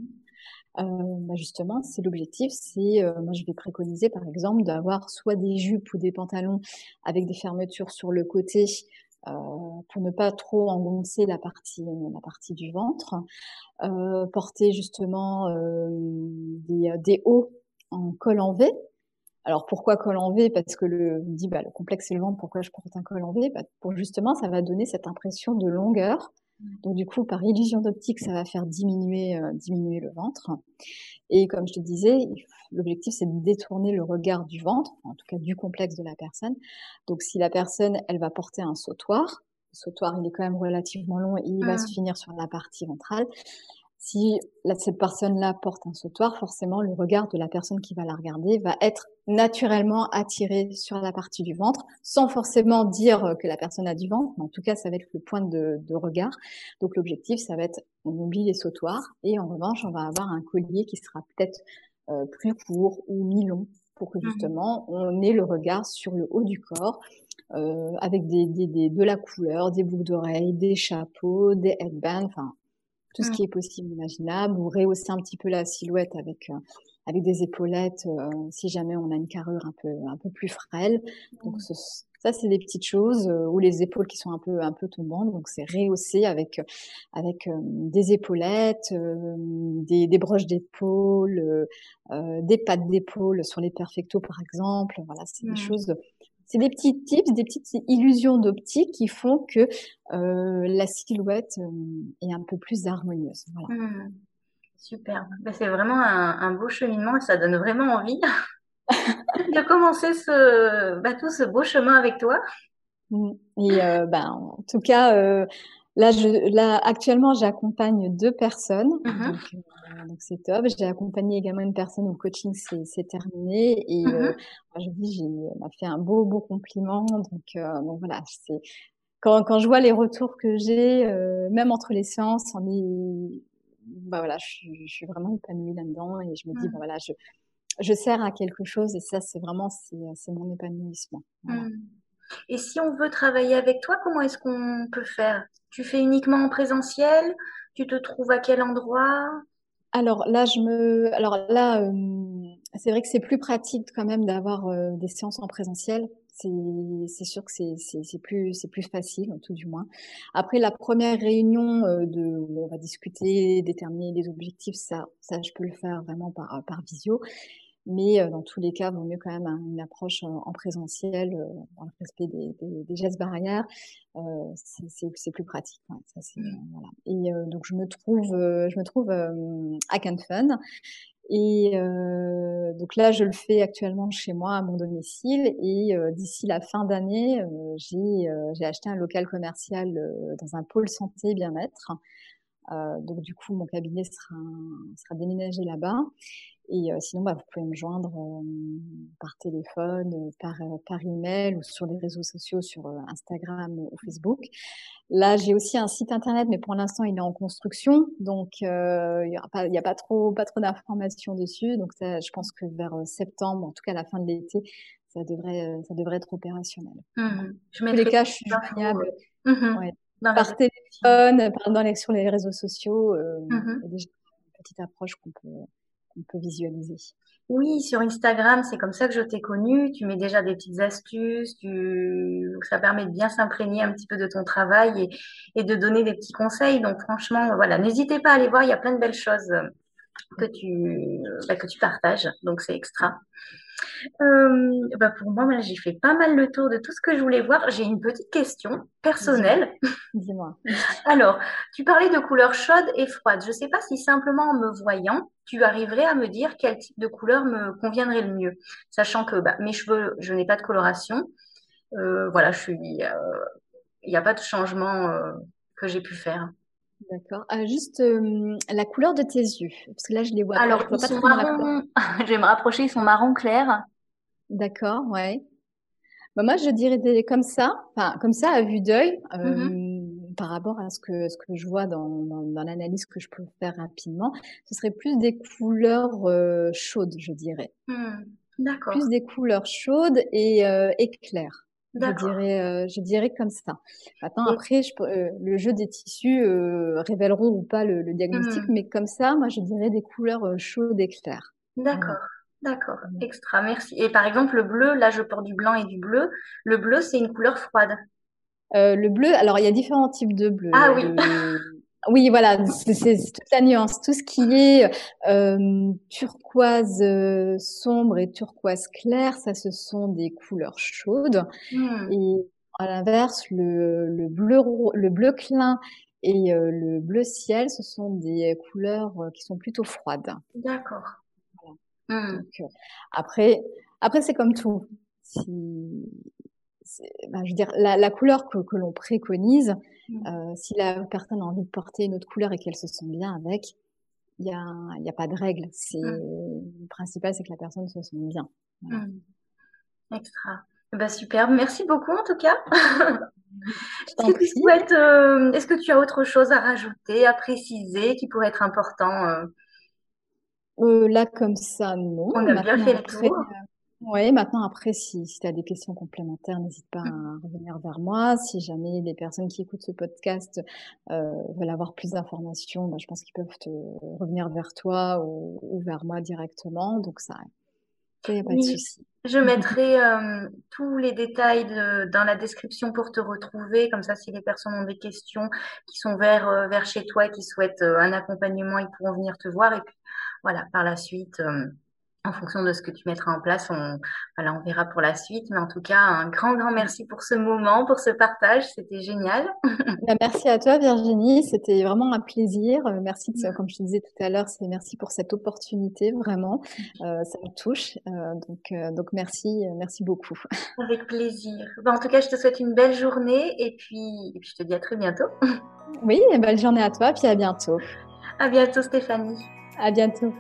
[0.79, 0.83] euh,
[1.21, 2.51] bah justement, c'est l'objectif.
[2.53, 6.61] C'est, euh, moi, je vais préconiser, par exemple, d'avoir soit des jupes ou des pantalons
[7.03, 8.65] avec des fermetures sur le côté.
[9.27, 9.31] Euh,
[9.93, 13.15] pour ne pas trop engoncer la partie la partie du ventre,
[13.83, 15.49] euh, porter justement
[16.67, 17.51] des, des hauts
[17.91, 18.71] en col en V,
[19.43, 20.49] alors pourquoi col en V?
[20.49, 22.37] Parce que le dit bah, le complexe c'est le ventre.
[22.37, 23.51] Pourquoi je porte un col en V?
[23.53, 26.31] Bah, Pour justement, ça va donner cette impression de longueur.
[26.59, 26.67] Mmh.
[26.83, 30.51] Donc du coup, par illusion d'optique, ça va faire diminuer euh, diminuer le ventre.
[31.29, 32.17] Et comme je te disais,
[32.71, 36.15] l'objectif c'est de détourner le regard du ventre, en tout cas du complexe de la
[36.15, 36.55] personne.
[37.07, 40.57] Donc si la personne, elle va porter un sautoir, le sautoir il est quand même
[40.57, 41.93] relativement long et il va se mmh.
[41.93, 43.25] finir sur la partie ventrale
[44.03, 44.39] si
[44.79, 48.57] cette personne-là porte un sautoir, forcément, le regard de la personne qui va la regarder
[48.57, 53.87] va être naturellement attiré sur la partie du ventre, sans forcément dire que la personne
[53.87, 56.35] a du ventre, mais en tout cas, ça va être le point de, de regard.
[56.81, 60.31] Donc, l'objectif, ça va être, on oublie les sautoirs, et en revanche, on va avoir
[60.31, 61.61] un collier qui sera peut-être
[62.09, 64.23] euh, plus court ou mi-long, pour que mmh.
[64.23, 67.01] justement, on ait le regard sur le haut du corps,
[67.53, 72.25] euh, avec des, des, des, de la couleur, des boucles d'oreilles, des chapeaux, des headbands,
[72.25, 72.55] enfin,
[73.13, 73.33] tout ce mmh.
[73.33, 76.57] qui est possible, imaginable, ou rehausser un petit peu la silhouette avec euh,
[77.07, 80.49] avec des épaulettes euh, si jamais on a une carrure un peu un peu plus
[80.49, 81.01] frêle.
[81.43, 81.73] Donc mmh.
[82.19, 84.87] ça c'est des petites choses euh, ou les épaules qui sont un peu un peu
[84.87, 85.31] tombantes.
[85.31, 86.61] Donc c'est rehausser avec
[87.13, 91.67] avec des épaulettes, des, des broches d'épaule,
[92.11, 95.01] des pattes d'épaule sur les perfectos par exemple.
[95.05, 95.57] Voilà, c'est des mmh.
[95.57, 95.95] choses
[96.51, 99.61] c'est des petits tips, des petites illusions d'optique qui font que
[100.11, 103.45] euh, la silhouette euh, est un peu plus harmonieuse.
[103.53, 103.81] Voilà.
[103.81, 104.13] Mmh.
[104.75, 105.27] Super.
[105.39, 108.19] Ben, c'est vraiment un, beau cheminement et ça donne vraiment envie
[108.89, 112.41] de commencer ce, bah, tout ce beau chemin avec toi.
[113.11, 113.31] Mmh.
[113.57, 115.45] Et euh, ben, en tout cas,
[115.97, 118.91] Là, je, là, actuellement, j'accompagne deux personnes.
[119.03, 120.65] Mmh donc, euh, donc, c'est top.
[120.77, 123.83] J'ai accompagné également une personne où le coaching c'est terminé.
[123.87, 124.33] Et mmh euh,
[124.79, 125.27] je dis, j'ai
[125.59, 127.05] m'a fait un beau, beau compliment.
[127.05, 128.61] Donc, euh, donc voilà, c'est
[129.19, 133.41] quand, quand je vois les retours que j'ai, euh, même entre les séances, on est,
[133.85, 136.71] bah voilà, je, je suis vraiment épanouie là-dedans et je me dis, mmh.
[136.71, 137.13] bah voilà, je,
[137.79, 141.21] je sers à quelque chose et ça, c'est vraiment, c'est mon épanouissement.
[141.43, 141.63] Voilà.
[142.49, 145.45] Et si on veut travailler avec toi, comment est-ce qu'on peut faire?
[145.69, 147.35] Tu fais uniquement en présentiel?
[147.73, 149.29] Tu te trouves à quel endroit?
[149.93, 151.91] Alors là, je me, alors là, euh,
[152.75, 156.07] c'est vrai que c'est plus pratique quand même d'avoir euh, des séances en présentiel.
[156.33, 159.85] C'est sûr que c'est plus plus facile, tout du moins.
[160.33, 165.51] Après la première réunion euh, où on va discuter, déterminer des objectifs, ça ça je
[165.53, 167.21] peux le faire vraiment par visio.
[167.85, 171.31] Mais dans tous les cas, vaut mieux quand même une approche en présentiel,
[171.77, 173.65] dans le respect des, des, des gestes barrières.
[174.15, 175.81] Euh, c'est plus pratique.
[175.89, 176.21] Ouais, ça,
[176.71, 176.87] voilà.
[177.05, 180.59] Et donc je me trouve, je me trouve à Canfun
[181.33, 185.55] et euh, donc là, je le fais actuellement chez moi à mon domicile.
[185.61, 189.93] Et euh, d'ici la fin d'année, euh, j'ai acheté un local commercial
[190.39, 191.93] dans un pôle santé bien-être.
[192.69, 194.35] donc du coup, mon cabinet sera,
[194.97, 195.99] sera déménagé là-bas.
[196.69, 198.43] Et euh, sinon, bah, vous pouvez me joindre euh,
[199.19, 200.55] par téléphone, euh, par,
[200.87, 204.39] par email ou sur les réseaux sociaux, sur Instagram ou Facebook.
[205.09, 208.67] Là, j'ai aussi un site internet, mais pour l'instant, il est en construction, donc il
[208.67, 211.77] n'y a pas, a pas trop, pas trop d'informations dessus.
[211.77, 214.63] Donc, ça, je pense que vers septembre, en tout cas à la fin de l'été,
[215.09, 216.93] ça devrait, ça devrait être opérationnel.
[217.17, 217.53] Mmh.
[217.71, 219.11] Je tous les cas, je suis joignable
[219.45, 219.91] mmh
[220.21, 223.13] par téléphone, par, dans les, sur les réseaux sociaux.
[223.15, 225.65] Mmh il y a déjà une petite approche qu'on peut
[227.49, 229.91] Oui, sur Instagram, c'est comme ça que je t'ai connu.
[229.91, 232.49] Tu mets déjà des petites astuces, tu...
[232.69, 235.09] ça permet de bien s'imprégner un petit peu de ton travail
[235.55, 236.79] et, de donner des petits conseils.
[236.79, 239.51] Donc franchement, voilà, n'hésitez pas à aller voir, il y a plein de belles choses
[240.37, 242.29] que tu, bah, que tu partages.
[242.43, 243.19] Donc c'est extra.
[244.21, 247.21] Euh, bah pour moi, j'ai fait pas mal le tour de tout ce que je
[247.21, 247.69] voulais voir.
[247.69, 249.71] J'ai une petite question personnelle.
[250.13, 250.57] Dis-moi.
[251.05, 251.39] Alors,
[251.75, 253.41] tu parlais de couleurs chaudes et froides.
[253.43, 256.77] Je ne sais pas si simplement en me voyant, tu arriverais à me dire quel
[256.77, 258.53] type de couleur me conviendrait le mieux,
[258.89, 261.29] sachant que bah, mes cheveux, je n'ai pas de coloration.
[261.93, 262.79] Euh, voilà, je suis.
[264.03, 265.33] Il n'y a pas de changement euh,
[265.75, 266.49] que j'ai pu faire.
[267.09, 267.45] D'accord.
[267.49, 268.01] Ah, juste
[268.69, 270.57] la couleur de tes yeux, parce que là je les vois.
[270.57, 271.83] Alors, pas, ils sont marron.
[272.19, 272.83] je vais me rapprocher.
[272.83, 273.83] Ils sont marron clair.
[274.49, 275.43] D'accord, ouais.
[276.35, 279.89] Bah, moi, je dirais comme ça, enfin comme ça à vue d'œil, mmh
[280.37, 283.43] par rapport à ce que ce que je vois dans, dans, l'analyse que je peux
[283.59, 284.33] faire rapidement,
[284.65, 286.25] ce serait plus des couleurs
[286.73, 287.73] chaudes, je dirais.
[287.87, 288.23] Mmh.
[288.59, 288.93] D'accord.
[288.93, 291.67] Plus des couleurs chaudes et, et claires.
[291.93, 293.79] Je dirais, euh, je dirais comme ça.
[294.21, 298.63] Maintenant, après, je, euh, le jeu des tissus euh, révéleront ou pas le, le diagnostic,
[298.63, 298.73] mmh.
[298.73, 301.53] mais comme ça, moi, je dirais des couleurs euh, chaudes et claires.
[301.75, 302.15] D'accord,
[302.61, 303.95] d'accord, extra, merci.
[303.97, 306.29] Et par exemple, le bleu, là, je porte du blanc et du bleu.
[306.63, 307.97] Le bleu, c'est une couleur froide.
[308.73, 310.71] le bleu, alors il y a différents types de bleu.
[310.73, 311.03] Ah oui.
[312.07, 314.01] Oui, voilà, c'est toute la nuance.
[314.01, 314.91] Tout ce qui est
[315.27, 321.47] euh, turquoise euh, sombre et turquoise clair, ça, ce sont des couleurs chaudes.
[321.71, 322.11] Hmm.
[322.11, 322.47] Et
[322.79, 324.61] à l'inverse, le, le, bleu,
[324.93, 325.79] le bleu clin
[326.23, 330.33] et euh, le bleu ciel, ce sont des couleurs qui sont plutôt froides.
[330.55, 331.17] D'accord.
[332.09, 332.41] Hmm.
[333.13, 333.63] après,
[334.01, 334.85] après c'est comme tout.
[335.23, 335.45] Si,
[337.29, 339.75] ben, je veux dire, la, la couleur que, que l'on préconise,
[340.11, 340.27] Mmh.
[340.27, 343.05] Euh, si la personne a envie de porter une autre couleur et qu'elle se sent
[343.07, 343.75] bien avec,
[344.39, 344.65] il n'y a,
[344.99, 345.69] y a pas de règle.
[345.71, 346.81] C'est, mmh.
[346.81, 348.49] Le principal, c'est que la personne se sente bien.
[348.81, 349.19] Mmh.
[350.13, 350.63] Extra.
[350.91, 351.51] Bah, superbe.
[351.51, 352.57] Merci beaucoup en tout cas.
[354.07, 358.17] est-ce, que tu souhaites, euh, est-ce que tu as autre chose à rajouter, à préciser
[358.17, 359.45] qui pourrait être important euh?
[360.79, 362.29] Euh, Là, comme ça, non.
[362.35, 363.37] On a bien fait le tour.
[364.01, 367.99] Oui, maintenant, après, si, si tu as des questions complémentaires, n'hésite pas à revenir vers
[367.99, 368.35] moi.
[368.37, 370.59] Si jamais les personnes qui écoutent ce podcast
[371.11, 373.69] euh, veulent avoir plus d'informations, ben, je pense qu'ils peuvent te
[374.19, 376.99] revenir vers toi ou, vers moi directement.
[376.99, 377.35] Donc, ça,
[378.27, 379.05] il n'y a pas de souci.
[379.23, 381.65] Je mettrai euh, tous les détails
[382.11, 383.89] dans la description pour te retrouver.
[383.91, 385.47] Comme ça, si les personnes ont des questions
[385.85, 389.13] qui sont vers, euh, vers chez toi et qui souhaitent euh, un accompagnement, ils pourront
[389.13, 389.73] venir te voir.
[389.73, 389.95] Et puis,
[390.43, 391.39] voilà, par la suite
[392.23, 393.99] en fonction de ce que tu mettras en place, on,
[394.37, 395.49] voilà, on verra pour la suite.
[395.49, 398.69] Mais en tout cas, un grand, grand merci pour ce moment, pour ce partage.
[398.73, 399.47] C'était génial.
[400.07, 401.43] Bah, merci à toi, Virginie.
[401.43, 402.85] C'était vraiment un plaisir.
[402.87, 406.11] Euh, merci, de, comme je te disais tout à l'heure, c'est merci pour cette opportunité,
[406.11, 406.61] vraiment.
[407.01, 407.99] Euh, ça me touche.
[408.07, 410.39] Euh, donc, euh, donc merci, merci beaucoup.
[410.83, 411.67] Avec plaisir.
[411.83, 414.63] Bah, en tout cas, je te souhaite une belle journée et puis, et puis je
[414.63, 415.25] te dis à très bientôt.
[416.03, 417.77] Oui, belle journée à toi, puis à bientôt.
[418.39, 419.37] À bientôt, Stéphanie.
[419.77, 420.33] À bientôt.